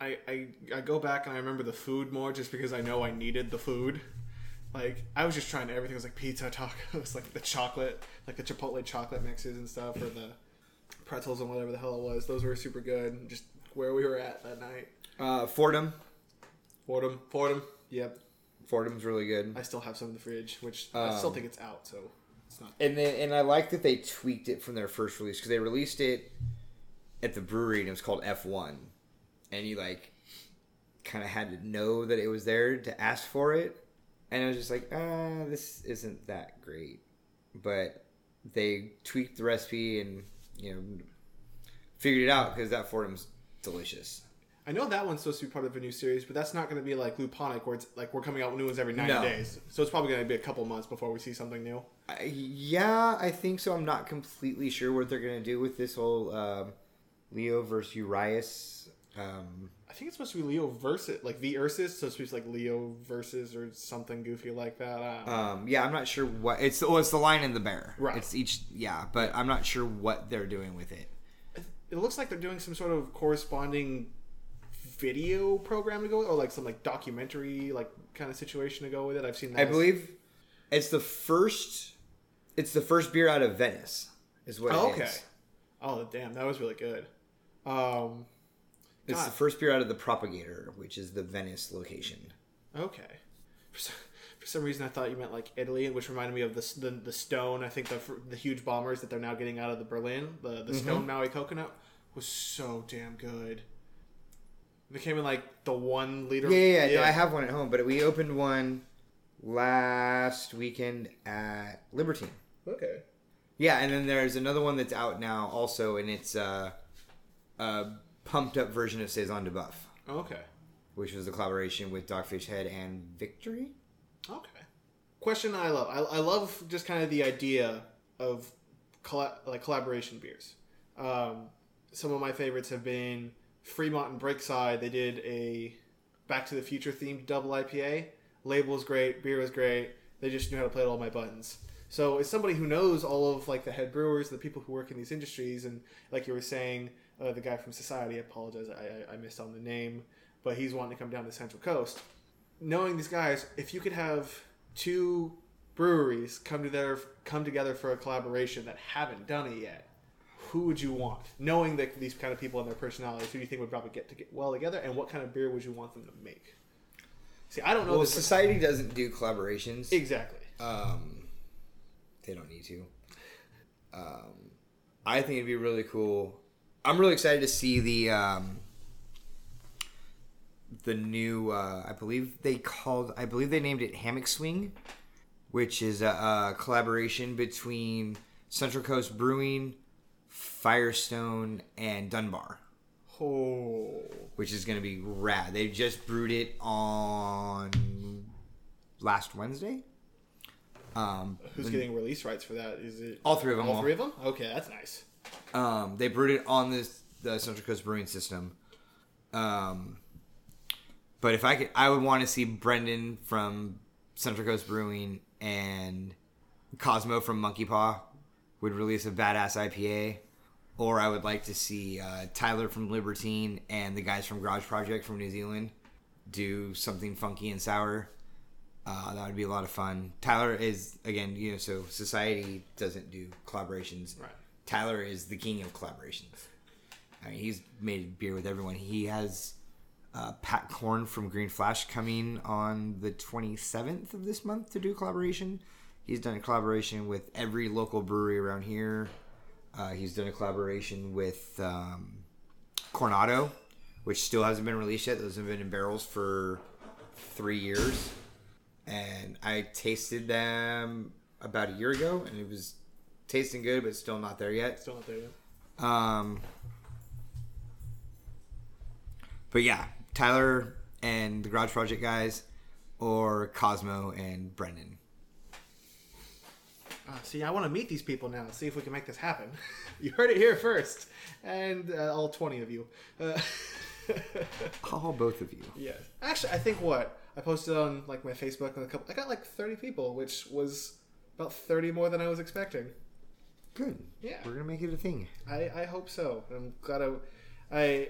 [0.00, 3.04] I, I I go back and I remember the food more just because I know
[3.04, 4.00] I needed the food.
[4.72, 8.36] Like I was just trying to everything was like pizza tacos, like the chocolate, like
[8.36, 10.30] the chipotle chocolate mixes and stuff, or the
[11.04, 12.26] pretzels and whatever the hell it was.
[12.26, 13.28] Those were super good.
[13.28, 14.88] Just where we were at that night.
[15.18, 15.92] Uh, Fortem.
[16.86, 17.62] Fortem, Fortem.
[17.94, 18.18] Yep.
[18.66, 19.54] Fortem's really good.
[19.56, 21.86] I still have some in the fridge, which I still Um, think it's out.
[21.86, 21.98] So
[22.46, 22.72] it's not.
[22.80, 25.58] And then, and I like that they tweaked it from their first release because they
[25.60, 26.32] released it
[27.22, 28.76] at the brewery and it was called F1,
[29.52, 30.12] and you like
[31.04, 33.86] kind of had to know that it was there to ask for it,
[34.30, 37.00] and I was just like, ah, this isn't that great,
[37.54, 38.04] but
[38.54, 40.24] they tweaked the recipe and
[40.58, 40.82] you know
[41.98, 43.26] figured it out because that Fortem's
[43.62, 44.22] delicious.
[44.66, 46.70] I know that one's supposed to be part of a new series, but that's not
[46.70, 48.94] going to be like Luponic, where it's like we're coming out with new ones every
[48.94, 49.20] ninety No.
[49.22, 49.60] days.
[49.68, 51.82] So it's probably going to be a couple months before we see something new.
[52.08, 53.74] I, yeah, I think so.
[53.74, 56.72] I'm not completely sure what they're gonna do with this whole um,
[57.32, 58.88] Leo versus Ursus.
[59.18, 62.30] Um, I think it's supposed to be Leo versus like the Ursus, so it's supposed
[62.32, 64.98] to be like Leo versus or something goofy like that.
[65.00, 65.32] I don't know.
[65.32, 66.82] um, yeah, I'm not sure what it's.
[66.82, 67.94] Oh, it's the lion and the bear.
[67.98, 68.16] Right.
[68.16, 68.60] It's each.
[68.74, 71.10] Yeah, but I'm not sure what they're doing with it.
[71.90, 74.08] it looks like they're doing some sort of corresponding
[75.04, 78.90] video program to go with, or like some like documentary like kind of situation to
[78.90, 79.24] go with it.
[79.24, 79.60] I've seen that.
[79.60, 80.10] I believe
[80.70, 81.92] it's the first.
[82.56, 84.10] It's the first beer out of Venice.
[84.46, 84.72] Is what.
[84.72, 85.04] Oh, it okay.
[85.04, 85.22] is.
[85.82, 87.06] Oh damn, that was really good.
[87.66, 88.26] Um,
[89.06, 89.26] It's God.
[89.26, 92.18] the first beer out of the Propagator, which is the Venice location.
[92.76, 93.02] Okay.
[93.72, 93.94] For some,
[94.38, 96.90] for some reason, I thought you meant like Italy, which reminded me of the the,
[96.90, 97.62] the stone.
[97.64, 97.98] I think the
[98.30, 101.28] the huge bombers that they're now getting out of the Berlin, the the stone Maui
[101.28, 101.72] coconut,
[102.14, 103.62] was so damn good.
[104.90, 106.50] They came in like the one liter.
[106.50, 106.96] Yeah, yeah, yeah.
[106.96, 108.82] No, I have one at home, but we opened one
[109.42, 112.30] last weekend at Libertine.
[112.66, 113.00] Okay.
[113.58, 116.70] Yeah, and then there's another one that's out now also, and it's uh,
[117.58, 117.84] a
[118.24, 120.40] pumped up version of Saison du BUFF, Okay.
[120.96, 123.68] which was a collaboration with Dogfish Head and Victory.
[124.28, 124.48] Okay.
[125.20, 125.88] Question I love.
[125.88, 127.82] I, I love just kind of the idea
[128.18, 128.50] of
[129.02, 130.54] colla- like collaboration beers.
[130.98, 131.46] Um,
[131.92, 133.32] some of my favorites have been
[133.64, 134.80] Fremont and Breakside.
[134.80, 135.74] They did a
[136.28, 138.06] Back to the Future themed double IPA.
[138.44, 139.22] Label was great.
[139.22, 139.90] Beer was great.
[140.20, 141.58] They just knew how to play all my buttons.
[141.88, 144.90] So, as somebody who knows all of like the head brewers, the people who work
[144.92, 145.80] in these industries, and
[146.12, 146.90] like you were saying,
[147.20, 150.04] uh, the guy from Societe, I apologize, I, I, I missed on the name,
[150.44, 152.00] but he's wanting to come down to Central Coast
[152.60, 154.40] knowing these guys, if you could have
[154.74, 155.32] two
[155.74, 159.88] breweries come together come together for a collaboration that haven't done it yet,
[160.54, 161.18] who would you want?
[161.40, 163.90] Knowing that these kind of people and their personalities, who do you think would probably
[163.90, 166.12] get to get well together, and what kind of beer would you want them to
[166.22, 166.54] make?
[167.48, 169.92] See, I don't know Well, Societe doesn't do collaborations.
[169.92, 170.38] exactly.
[170.60, 171.26] Um,
[172.22, 172.84] they don't need to.
[173.92, 174.52] Um,
[175.04, 176.40] I think it'd be really cool.
[176.84, 178.58] I'm really excited to see the um,
[180.84, 181.50] the new.
[181.50, 183.12] Uh, I believe they called.
[183.16, 184.70] I believe they named it Hammock Swing,
[185.50, 188.16] which is a, a collaboration between
[188.48, 189.74] Central Coast Brewing,
[190.34, 192.58] Firestone, and Dunbar
[193.20, 194.02] Oh,
[194.34, 195.54] which is going to be rad.
[195.54, 197.70] They just brewed it on
[199.00, 199.84] last Wednesday.
[200.96, 202.80] Um, who's getting release rights for that?
[202.80, 203.68] Is it all three of them.
[203.68, 203.80] all will.
[203.82, 204.12] three of them?
[204.24, 205.04] Okay, that's nice.
[205.52, 208.56] Um, they brewed it on this the Central Coast Brewing System.
[209.32, 209.98] Um,
[211.20, 213.78] but if I could, I would want to see Brendan from
[214.14, 216.14] Central Coast Brewing and
[216.78, 218.00] Cosmo from Monkey Paw
[218.60, 220.18] would release a badass IPA.
[220.76, 224.64] Or I would like to see uh, Tyler from Libertine and the guys from Garage
[224.64, 225.70] Project from New Zealand
[226.30, 228.08] do something funky and sour.
[228.86, 230.12] Uh, that would be a lot of fun.
[230.20, 234.20] Tyler is again, you know, so Societe doesn't do collaborations.
[234.20, 234.30] Right.
[234.66, 236.46] Tyler is the king of collaborations.
[237.24, 238.74] I mean, he's made beer with everyone.
[238.74, 239.54] He has
[240.14, 244.92] uh, Pat Korn from Green Flash coming on the 27th of this month to do
[244.92, 245.60] a collaboration.
[246.06, 249.08] He's done a collaboration with every local brewery around here.
[249.76, 252.18] Uh, he's done a collaboration with um,
[252.92, 253.50] Coronado,
[254.04, 255.18] which still hasn't been released yet.
[255.18, 256.60] Those have been in barrels for
[257.16, 258.10] three years.
[258.86, 262.74] And I tasted them about a year ago, and it was
[263.28, 264.80] tasting good, but still not there yet.
[264.80, 265.30] Still not there yet.
[265.78, 266.40] Um,
[269.50, 272.42] but yeah, Tyler and the Garage Project guys,
[272.98, 274.98] or Cosmo and Brendan.
[277.08, 278.46] Uh, see, I want to meet these people now.
[278.50, 279.50] See if we can make this happen.
[280.00, 281.08] you heard it here first,
[281.42, 282.86] and uh, all twenty of you.
[283.20, 283.38] Uh,
[284.92, 285.62] All both of you.
[285.76, 289.06] yes, actually, I think what I posted on like my Facebook and a couple.
[289.10, 290.94] I got like thirty people, which was
[291.38, 292.86] about thirty more than I was expecting.
[293.74, 293.98] Good.
[294.22, 294.36] Yeah.
[294.44, 295.26] We're gonna make it a thing.
[295.50, 296.44] I, I hope so.
[296.54, 297.08] I'm glad I,
[297.72, 298.08] I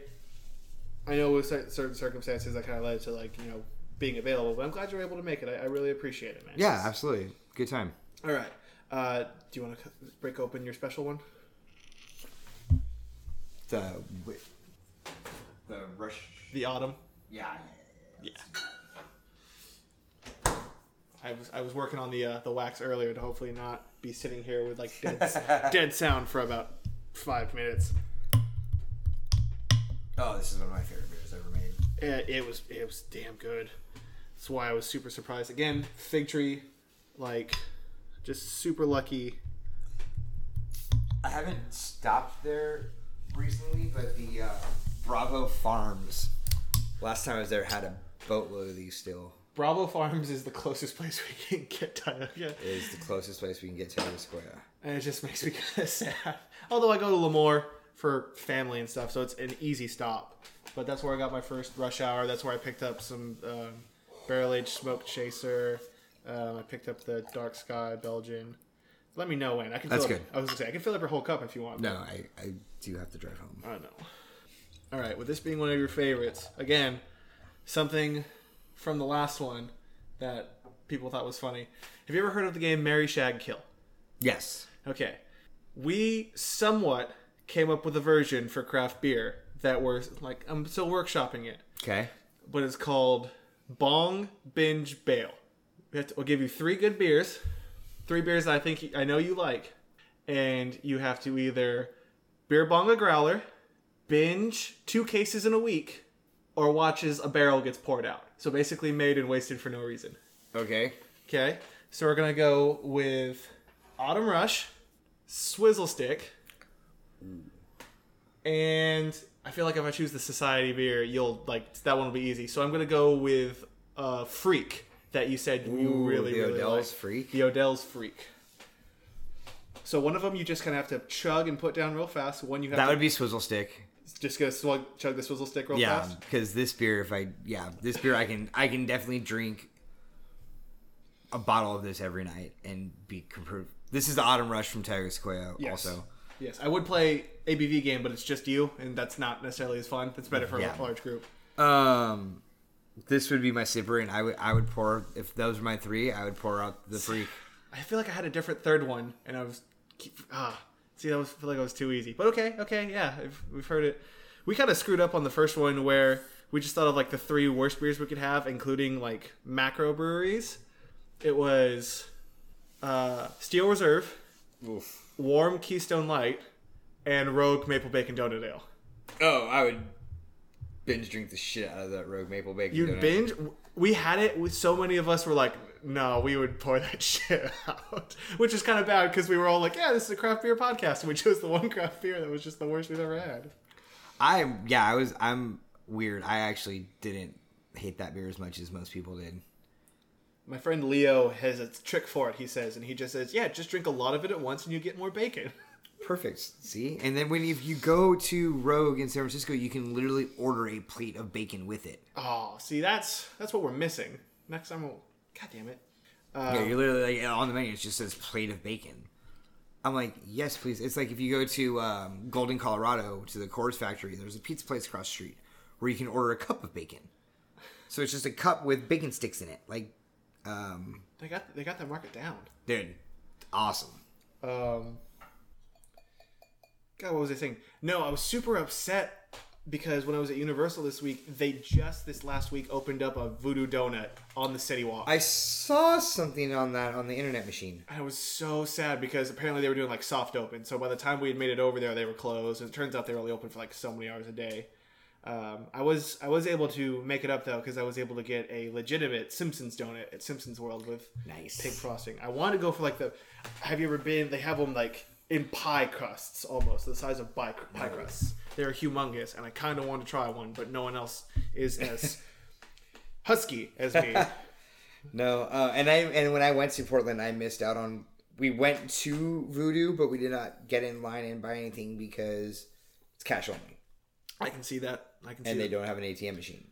[1.07, 3.63] I know with certain circumstances that kind of led to like you know
[3.99, 5.49] being available, but I'm glad you're able to make it.
[5.49, 6.55] I, I really appreciate it, man.
[6.59, 7.31] Yeah, absolutely.
[7.55, 7.93] Good time.
[8.25, 8.51] All right.
[8.95, 9.91] Uh, do you want to
[10.21, 11.19] break open your special one?
[13.69, 13.93] The
[14.25, 14.39] wi-
[15.67, 16.29] the rush.
[16.53, 16.95] The autumn.
[17.29, 17.57] Yeah.
[18.23, 18.31] Yeah.
[21.25, 24.13] I was I was working on the uh, the wax earlier to hopefully not be
[24.13, 25.19] sitting here with like dead,
[25.73, 26.75] dead sound for about
[27.15, 27.95] five minutes.
[30.19, 31.73] Oh, this is one of my favorite beers ever made.
[32.01, 33.71] It, it was it was damn good.
[34.37, 35.51] That's why I was super surprised.
[35.51, 36.63] Again, fig tree,
[37.19, 37.57] like
[38.25, 39.35] just super lucky.
[41.23, 42.91] I haven't stopped there
[43.37, 44.49] recently, but the uh,
[45.07, 46.31] Bravo Farms.
[47.01, 47.95] Last time I was there, had a
[48.27, 49.33] boatload of these still.
[49.55, 51.21] Bravo Farms is the closest place
[51.51, 54.63] we can get Tioga, It is the closest place we can get to Square.
[54.83, 56.35] and it just makes me kind of sad.
[56.71, 57.65] Although I go to Lemoore
[57.95, 60.45] for family and stuff, so it's an easy stop.
[60.75, 62.27] But that's where I got my first rush hour.
[62.27, 63.75] That's where I picked up some um,
[64.27, 65.79] barrel aged smoke chaser.
[66.27, 68.57] Um, I picked up the dark sky Belgian.
[69.17, 69.91] Let me know when I can.
[69.91, 70.37] That's fill up- good.
[70.37, 71.81] I was gonna say I can fill up your whole cup if you want.
[71.81, 73.63] No, I, I do have to drive home.
[73.65, 73.91] I know.
[74.93, 77.01] All right, with this being one of your favorites, again,
[77.65, 78.25] something
[78.75, 79.71] from the last one
[80.19, 80.51] that
[80.89, 81.69] people thought was funny.
[82.07, 83.61] Have you ever heard of the game Mary Shag Kill?
[84.21, 84.67] Yes.
[84.87, 85.17] Okay.
[85.77, 87.11] We somewhat
[87.47, 91.59] came up with a version for craft beer that we're like I'm still workshopping it,
[91.83, 92.09] Okay.
[92.51, 93.31] but it's called
[93.69, 95.31] Bong Binge Bail.
[95.95, 97.39] We have to- We'll give you three good beers,
[98.09, 99.73] three beers that I think I know you like,
[100.27, 101.89] and you have to either
[102.49, 103.43] beer bong a growler,
[104.09, 106.03] binge two cases in a week,
[106.57, 108.25] or watch as a barrel gets poured out.
[108.39, 110.17] So basically, made and wasted for no reason.
[110.57, 110.95] Okay.
[111.29, 111.59] Okay,
[111.93, 113.49] so we're gonna go with
[113.97, 114.67] Autumn Rush,
[115.29, 116.33] Swizzle Stick,
[118.45, 122.13] and I feel like if I choose the Societe beer, you'll like that one will
[122.13, 122.49] be easy.
[122.49, 123.65] So I'm gonna go with
[123.97, 126.99] uh, Friek that you said you really the really Odell's like.
[127.01, 127.31] Friek?
[127.33, 128.29] The Odell's Friek.
[129.85, 132.07] So one of them you just kind of have to chug and put down real
[132.07, 132.45] fast.
[132.45, 133.83] One you have That to would be Swizzle Stick.
[134.19, 136.21] just gonna swug, chug the Swizzle Stick real Yeah, fast.
[136.21, 139.69] because this beer, if I yeah, this beer, I can I can definitely drink
[141.33, 143.71] a bottle of this every night and be improved.
[143.91, 145.55] This is the Autumn Rush from Tioga-Sequoia.
[145.59, 145.87] Yes.
[145.87, 146.05] Also,
[146.41, 149.87] Yes, I would play ABV game, but it's just you, and that's not necessarily as
[149.87, 150.13] fun.
[150.17, 150.77] That's better for Yeah.
[150.77, 151.25] a large group.
[151.59, 152.43] um,
[153.09, 155.77] this would be my sipper, and I would I would pour if those were my
[155.77, 157.29] three, I would pour out the Friek.
[157.73, 159.63] I feel like I had a different third one, and I was
[159.99, 160.61] keep, ah.
[160.97, 162.13] See, that was I feel like it was too easy.
[162.13, 163.15] But okay, okay, yeah,
[163.53, 164.01] we've heard it.
[164.47, 167.11] We kind of screwed up on the first one where we just thought of like
[167.11, 170.59] the three worst beers we could have, including like macro breweries.
[171.21, 172.09] It was
[172.83, 174.15] uh, Steel Reserve,
[174.69, 175.03] Oof.
[175.19, 176.41] Warm Keystone Light,
[177.05, 178.63] and Rogue Maple Bacon Donut Ale.
[179.21, 179.83] Oh, I would
[180.87, 182.77] binge drink the shit out of that Rogue Maple Bacon.
[182.77, 183.01] You donut.
[183.01, 183.33] binge.
[183.77, 184.39] We had it.
[184.39, 185.55] with So many of us were like,
[185.85, 189.47] "No, we would pour that shit out," which is kind of bad because we were
[189.47, 192.01] all like, "Yeah, this is a craft beer podcast," and we chose the one craft
[192.03, 193.51] beer that was just the worst we've ever had.
[194.21, 196.23] I yeah, I was I'm weird.
[196.25, 197.39] I actually didn't
[197.75, 199.41] hate that beer as much as most people did.
[200.47, 202.37] My friend Leo has a trick for it.
[202.37, 204.65] He says, and he just says, "Yeah, just drink a lot of it at once,
[204.65, 205.51] and you get more bacon."
[206.07, 206.39] Perfect.
[206.39, 210.29] See, and then when if you go to Rogue in San Francisco, you can literally
[210.39, 212.03] order a plate of bacon with it.
[212.17, 214.19] Oh, see, that's that's what we're missing.
[214.49, 215.01] Next time, we'll.
[215.41, 215.79] God damn it.
[216.35, 217.73] yeah, you're literally like on the menu.
[217.73, 219.09] It just says plate of bacon.
[219.85, 220.81] I'm like, yes, please.
[220.81, 224.15] It's like if you go to um, Golden, Colorado, to the Coors factory.
[224.17, 225.37] There's a pizza place across the street
[225.79, 227.01] where you can order a cup of bacon.
[227.89, 229.61] So it's just a cup with bacon sticks in it.
[229.69, 229.93] Like,
[230.47, 232.37] um, They got they got that market down.
[232.67, 232.95] dude,
[233.53, 233.91] awesome.
[234.43, 234.99] Um,
[237.05, 237.59] God, what was I saying?
[237.83, 239.37] No, I was super upset
[239.69, 243.19] because when I was at Universal this week, they just this last week opened up
[243.19, 245.05] a Voodoo Donut on the City Walk.
[245.07, 247.85] I saw something on that on the internet machine.
[247.91, 250.65] I was so sad because apparently they were doing like soft open.
[250.65, 252.63] So by the time we had made it over there, they were closed.
[252.63, 254.69] And it turns out they were only open for like so many hours a day.
[255.25, 258.17] Um, I was I was able to make it up though because I was able
[258.17, 261.61] to get a legitimate Simpsons donut at Simpsons World with Nice.
[261.61, 262.17] pink frosting.
[262.23, 263.13] I want to go for like the.
[263.61, 264.31] Have you ever been?
[264.31, 268.35] They have them like in pie crusts almost the size of pie, pie crusts.
[268.57, 271.79] They're humongous, and I kind of want to try one, but no one else is
[271.79, 272.19] as
[273.23, 274.15] husky as me.
[275.13, 278.07] No, uh, and I and when I went to Portland, I missed out on.
[278.39, 282.67] We went to Voodoo, but we did not get in line and buy anything because
[283.15, 283.77] it's cash only,
[284.41, 285.09] I can see that.
[285.29, 285.51] I can see.
[285.51, 285.77] and they that.
[285.77, 286.67] don't have an ATM machine.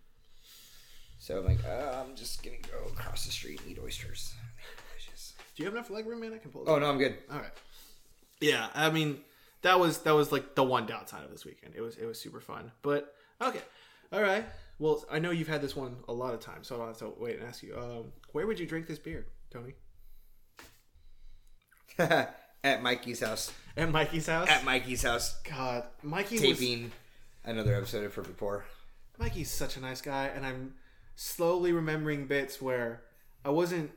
[1.18, 4.32] So I'm like, uh, I'm just gonna go across the street and eat oysters.
[5.54, 6.32] Do you have enough leg room, man?
[6.32, 6.64] I can pull.
[6.66, 7.18] Oh no, I'm good.
[7.30, 7.52] All right.
[8.42, 9.20] Yeah, I mean
[9.62, 11.74] that was that was like the one downside of this weekend.
[11.76, 13.62] It was it was super fun, but okay.
[14.12, 14.44] All right.
[14.78, 17.12] Well, I know you've had this one a lot of times, so I'll have to
[17.18, 17.76] wait and ask you.
[17.76, 19.74] Um, where would you drink this beer, Tony?
[22.64, 23.52] At Mikey's house.
[23.76, 24.48] At Mikey's house.
[24.48, 25.40] At Mikey's house.
[25.42, 26.92] God, Mikey was Taping
[27.44, 28.64] another episode of Perfect Pour.
[29.18, 30.74] Mikey's such a nice guy, and I'm
[31.16, 33.02] slowly remembering bits where
[33.44, 33.90] I wasn't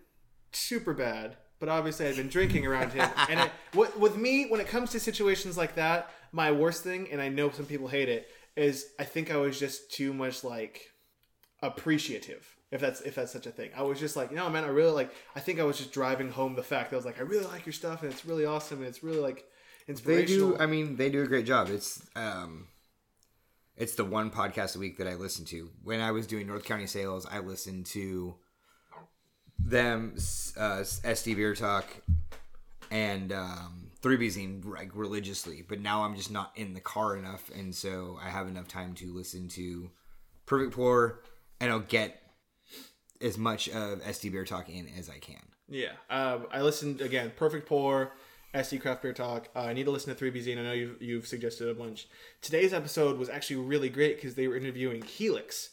[0.51, 3.09] super bad, but obviously I'd been drinking around him.
[3.29, 7.07] and it, with, with me, when it comes to situations like that, my worst thing,
[7.11, 10.43] and I know some people hate it, is I think I was just too much
[10.43, 10.81] like
[11.61, 12.47] appreciative.
[12.71, 14.91] If that's if that's such a thing, I was just like, no, man, I really
[14.91, 15.13] like.
[15.35, 17.45] I think I was just driving home the fact that I was like, I really
[17.45, 19.45] like your stuff, and it's really awesome, and it's really like
[19.87, 20.51] inspirational.
[20.51, 20.63] They do.
[20.63, 21.69] I mean, they do a great job.
[21.69, 22.67] It's um,
[23.77, 25.69] it's the one podcast a week that I listen to.
[25.83, 28.35] When I was doing North County sales, I listened to
[29.59, 30.15] them,
[30.57, 31.85] uh, SD Beer Talk,
[32.91, 35.63] and um, Three B Zine like religiously.
[35.67, 38.93] But now I'm just not in the car enough, and so I have enough time
[38.95, 39.89] to listen to
[40.45, 41.21] Perfect Pour,
[41.59, 42.21] and I'll get
[43.21, 45.41] as much of SD Beer Talk in as I can.
[45.67, 47.31] Yeah, um, I listened again.
[47.35, 48.11] Perfect Pour,
[48.53, 49.49] SD Craft Beer Talk.
[49.55, 52.07] Uh, I need to listen to 3BZ, and I know you've, you've suggested a bunch.
[52.41, 55.71] Today's episode was actually really great because they were interviewing Helix,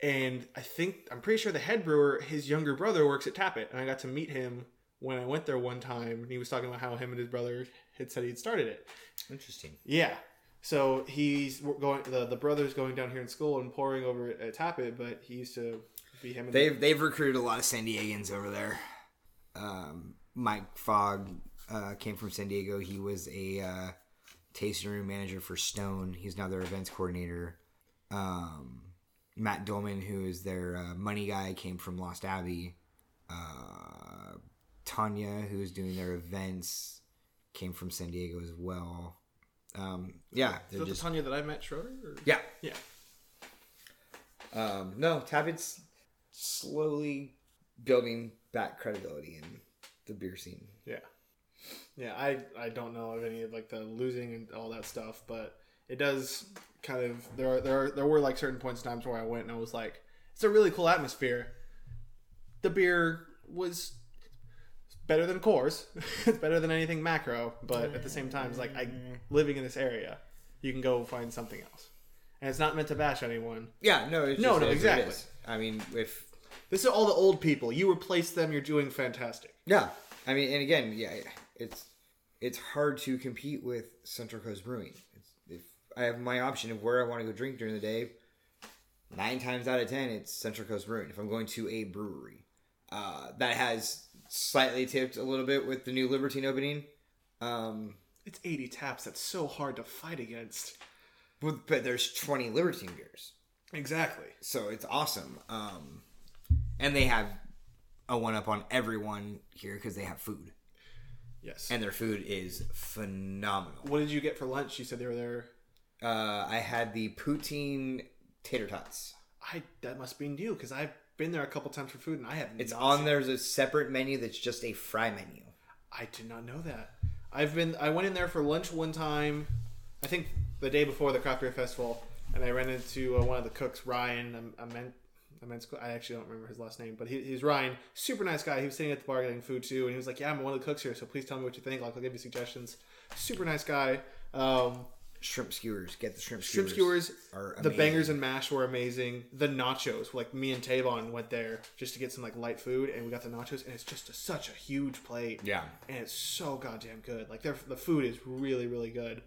[0.00, 3.56] and I think I'm pretty sure the head brewer, his younger brother, works at Tap
[3.56, 4.66] It, and I got to meet him
[5.00, 7.28] when I went there one time, and he was talking about how him and his
[7.28, 8.86] brother had said he'd started it.
[9.30, 9.72] Interesting.
[9.84, 10.14] Yeah.
[10.60, 12.02] So he's going.
[12.02, 14.98] The, the brother's going down here in school and pouring over at, at Tap It,
[14.98, 15.80] but he used to
[16.22, 16.46] be him.
[16.46, 18.78] And They've they've recruited a lot of San Diegans over there.
[19.54, 21.30] Um, Mike Fogg
[21.70, 22.78] uh, came from San Diego.
[22.78, 23.88] He was a uh,
[24.52, 26.14] tasting room manager for Stone.
[26.18, 27.56] He's now their events coordinator.
[28.10, 28.82] Um,
[29.38, 32.76] Matt Dolman, who is their uh, money guy, came from Lost Abbey.
[33.30, 34.34] Uh,
[34.84, 37.02] Tanya, who is doing their events,
[37.52, 39.18] came from San Diego as well.
[39.74, 41.90] Um, yeah, Is they're just the Tanya that I met Schroeder?
[42.04, 42.16] Or?
[42.24, 42.38] yeah.
[42.62, 42.74] Yeah.
[44.54, 45.80] Um, no, Tap It's
[46.32, 47.34] slowly
[47.84, 49.60] building back credibility in
[50.06, 50.66] the beer scene.
[50.86, 51.00] Yeah,
[51.96, 52.14] yeah.
[52.16, 55.58] I I don't know of any of like the losing and all that stuff, but
[55.88, 56.46] it does
[56.88, 59.24] kind of there are there are, there were like certain points in times where I
[59.24, 60.00] went and I was like,
[60.32, 61.48] it's a really cool atmosphere.
[62.62, 63.92] The beer was
[65.06, 65.84] better than Coors.
[66.26, 69.16] it's better than anything macro, but at the same time, it's like I mm.
[69.30, 70.18] living in this area,
[70.62, 71.90] you can go find something else,
[72.40, 73.68] and it's not meant to bash anyone.
[73.80, 75.10] Yeah, no, it's No, just, no, it is what it exactly.
[75.10, 75.26] is.
[75.46, 76.24] I mean, if
[76.70, 77.70] This is all the old people.
[77.70, 79.54] You replace them, you're doing fantastic.
[79.66, 79.90] yeah,
[80.26, 81.14] I mean, and again, yeah,
[81.56, 81.84] it's
[82.40, 84.94] it's hard to compete with Central Coast Brewing.
[85.98, 88.10] I have my option of where I want to go drink during the day,
[89.16, 91.10] nine times out of ten, it's Central Coast Brewing.
[91.10, 92.44] If I'm going to a brewery,
[92.92, 96.84] uh, that has slightly tipped a little bit with the new Libertine opening.
[97.40, 97.94] Um,
[98.26, 99.04] It's 80 taps.
[99.04, 100.76] That's so hard to fight against.
[101.40, 103.32] but, but there's 20 Libertine beers.
[103.72, 104.26] Exactly.
[104.40, 105.38] so it's awesome.
[105.48, 106.02] Um,
[106.78, 107.26] and they have
[108.08, 110.52] a one up on everyone here because they have food,
[111.42, 111.68] Yes.
[111.70, 113.82] and their food is phenomenal.
[113.88, 114.78] What did you get for lunch?
[114.78, 115.46] You said they were there.
[116.02, 118.04] Uh, I had the poutine
[118.42, 119.14] tater tots.
[119.52, 122.26] I that must be new because I've been there a couple times for food and
[122.26, 122.60] I haven't.
[122.60, 125.42] It's on there's a separate menu that's just a fry menu.
[125.92, 126.92] I did not know that.
[127.32, 127.76] I've been.
[127.80, 129.46] I went in there for lunch one time.
[130.02, 130.28] I think
[130.60, 132.02] the day before the craft beer festival,
[132.34, 134.54] and I ran into uh, one of the cooks, Ryan.
[134.58, 134.94] I, I meant.
[135.42, 135.66] I meant.
[135.80, 137.76] I actually don't remember his last name, but he, he's Ryan.
[137.94, 138.60] Super nice guy.
[138.60, 140.42] He was sitting at the bar getting food too, and he was like, "Yeah, I'm
[140.42, 141.82] one of the cooks here, so please tell me what you think.
[141.82, 142.76] Like, I'll give you suggestions."
[143.16, 144.00] Super nice guy.
[144.34, 144.86] Um,
[145.20, 146.70] Shrimp skewers, get the shrimp skewers.
[146.70, 149.24] Shrimp skewers, are the bangers and mash were amazing.
[149.32, 152.90] The nachos, like me and Tavon went there just to get some like light food,
[152.90, 155.40] and we got the nachos, and it's just a, such a huge plate.
[155.42, 155.62] Yeah.
[155.88, 157.28] and it's so goddamn good.
[157.28, 159.22] Like their the food is really really good.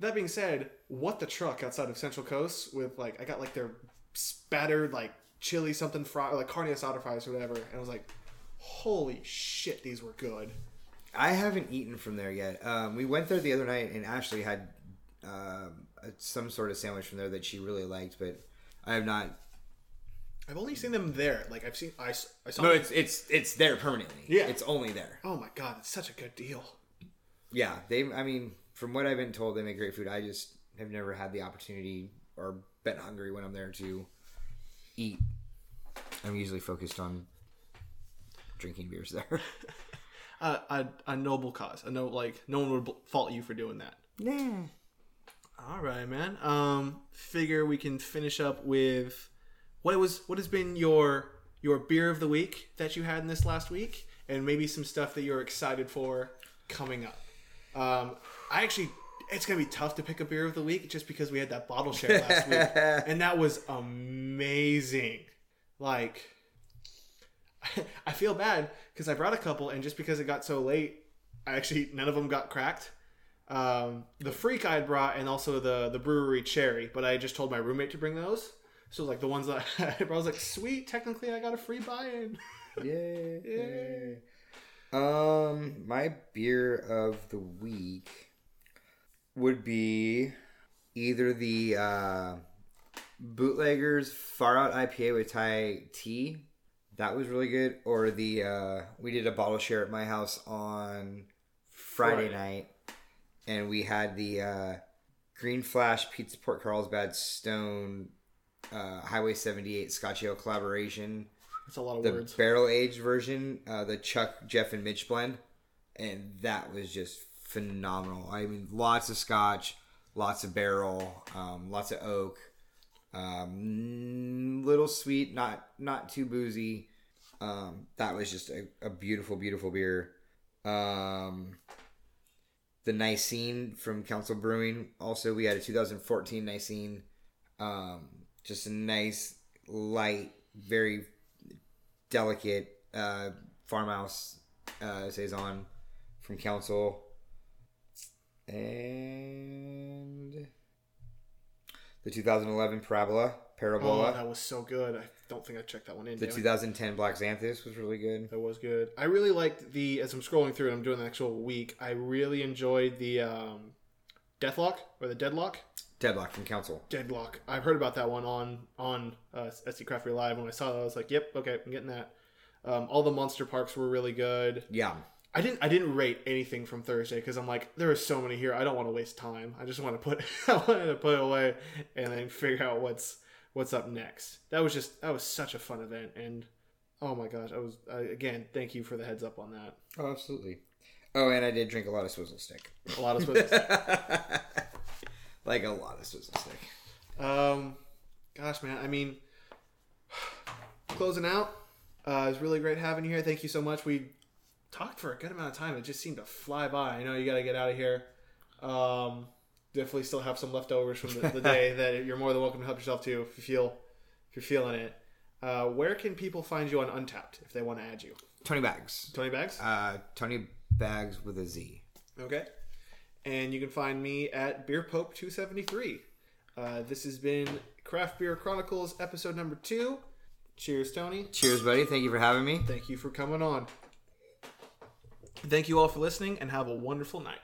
[0.00, 3.54] That being said, what the truck outside of Central Coast with like I got like
[3.54, 3.70] their
[4.12, 7.88] spattered like chili something fry or like carne asada fries or whatever, and I was
[7.88, 8.08] like,
[8.58, 10.50] holy shit, these were good.
[11.14, 12.64] I haven't eaten from there yet.
[12.64, 14.68] Um, we went there the other night, and Ashley had
[15.24, 18.40] Um, a- some sort of sandwich from there that she really liked, but
[18.84, 19.38] I have not.
[20.48, 21.46] I've only seen them there.
[21.50, 22.62] Like I've seen I saw.
[22.62, 24.24] No, it's it's it's there permanently.
[24.26, 24.46] Yeah.
[24.46, 25.20] it's only there.
[25.24, 26.64] oh my god, it's such a good deal.
[27.52, 28.04] Yeah, they.
[28.12, 30.08] I mean, from what I've been told, they make great food.
[30.08, 30.48] I just
[30.78, 34.06] have never had the opportunity or been hungry when I'm there to
[34.96, 35.18] eat.
[36.24, 37.26] I'm usually focused on
[38.58, 39.40] drinking beers there.
[40.40, 41.82] a, a, a noble cause.
[41.84, 43.94] A no like no one would fault you for doing that.
[44.18, 44.62] yeah.
[45.68, 46.38] All right, man.
[46.42, 49.28] Um, figure we can finish up with
[49.82, 51.32] what was what has been your
[51.62, 54.84] your beer of the week that you had in this last week, and maybe some
[54.84, 56.32] stuff that you're excited for
[56.68, 57.18] coming up.
[57.74, 58.16] Um,
[58.50, 58.90] I actually
[59.30, 61.50] it's gonna be tough to pick a beer of the week just because we had
[61.50, 62.68] that bottle share last week,
[63.06, 65.20] and that was amazing.
[65.78, 66.24] Like,
[68.06, 71.04] I feel bad because I brought a couple, and just because it got so late,
[71.46, 72.90] I actually none of them got cracked.
[73.50, 77.36] Um, the Friek I had brought, and also the the brewery cherry, but I just
[77.36, 78.52] told my roommate to bring those.
[78.90, 81.80] So like the ones that I, I was like, sweet, technically I got a free
[81.80, 82.38] buy-in.
[82.84, 83.40] Yay.
[83.44, 84.18] Yay.
[84.92, 88.30] Um, my beer of the week
[89.36, 90.32] would be
[90.94, 92.34] either the uh,
[93.20, 96.38] Bootleggers Far Out IPA with Thai tea.
[96.96, 97.78] That was really good.
[97.84, 101.24] Or the uh, we did a bottle share at my house on
[101.70, 102.34] Friday Friday.
[102.34, 102.69] night,
[103.50, 104.74] and we had the uh,
[105.38, 108.10] Green Flash Pizza Port Carlsbad Stone
[108.72, 111.26] uh, Highway 78 Scotch Ale collaboration
[111.66, 112.34] It's a lot of the words.
[112.34, 115.38] barrel aged version, uh, the Chuck, Jeff, and Mitch blend,
[115.96, 118.28] and that was just phenomenal.
[118.30, 119.76] I mean, lots of Scotch,
[120.14, 122.38] lots of barrel, um, lots of oak,
[123.12, 126.88] um, little sweet, not not too boozy.
[127.40, 130.12] Um, that was just a, a beautiful, beautiful beer.
[130.64, 131.56] Um,
[132.84, 134.88] the Nicene from Council Brewing.
[135.00, 137.02] Also, we had a 2014 Nicene.
[137.58, 138.08] Um,
[138.42, 139.34] just a nice,
[139.68, 141.04] light, very
[142.08, 143.30] delicate uh,
[143.66, 144.40] farmhouse
[144.80, 145.66] uh, saison
[146.22, 147.02] from Council,
[148.48, 150.46] and
[152.02, 154.10] the 2011 Parabola Parabola.
[154.10, 154.96] Oh, that was so good.
[154.96, 155.04] I
[155.40, 156.18] don't think I checked that one in.
[156.18, 158.30] the damn 2010 Black Xantus was really good.
[158.30, 158.90] That was good.
[158.98, 161.76] I really liked the as I'm scrolling through and I'm doing the actual week.
[161.80, 163.72] I really enjoyed the um,
[164.40, 165.58] Deathlock or the Deadlock.
[165.98, 166.82] Deadlock from Council.
[166.90, 167.40] Deadlock.
[167.48, 170.36] I've heard about that one on on uh, SC Craft Beer Live.
[170.36, 172.14] When I saw that, I was like, "Yep, okay, I'm getting that."
[172.64, 174.64] Um, all the monster parks were really good.
[174.70, 174.92] Yeah,
[175.34, 178.36] I didn't I didn't rate anything from Thursday because I'm like, there are so many
[178.36, 178.52] here.
[178.52, 179.54] I don't want to waste time.
[179.58, 181.54] I just want to put I wanted to put it away
[181.96, 183.16] and then figure out what's
[183.52, 184.38] what's up next.
[184.50, 186.46] That was just that was such a fun event and
[187.02, 189.76] oh my gosh, I was uh, again thank you for the heads up on that.
[189.98, 190.58] oh, absolutely.
[191.14, 192.70] Oh, and I did drink a lot of Swizzle Stick.
[192.96, 193.68] A lot of swizzle stick.
[195.44, 197.24] like a lot of Swizzle Stick.
[197.24, 197.76] um,
[198.34, 198.78] gosh, man.
[198.78, 199.16] I mean,
[200.88, 201.50] closing out.
[202.06, 203.22] Uh, it was really great having you here.
[203.22, 203.84] Thank you so much.
[203.84, 204.10] We
[204.70, 205.76] talked for a good amount of time.
[205.76, 206.90] It just seemed to fly by.
[206.90, 208.04] I know you got to get out of here.
[208.62, 209.26] Um,
[209.74, 212.66] definitely still have some leftovers from the, the day that you're more than welcome to
[212.66, 213.74] help yourself to if you feel
[214.30, 214.94] if you're feeling it.
[215.42, 218.14] Uh, where can people find you on Untappd if they want to add you?
[218.44, 219.10] Tony Bags.
[219.14, 219.58] Tony Bags.
[219.60, 221.82] Uh, Tony Bags with a Z.
[222.18, 222.44] Okay.
[223.24, 226.00] And you can find me at Beer Pope 273.
[226.56, 227.48] Uh, this has been
[227.84, 229.98] Craft Beer Chronicles episode number two.
[230.56, 231.24] Cheers, Tony.
[231.32, 231.84] Cheers, buddy.
[231.84, 232.58] Thank you for having me.
[232.66, 233.66] Thank you for coming on.
[235.36, 237.38] Thank you all for listening and have a wonderful night.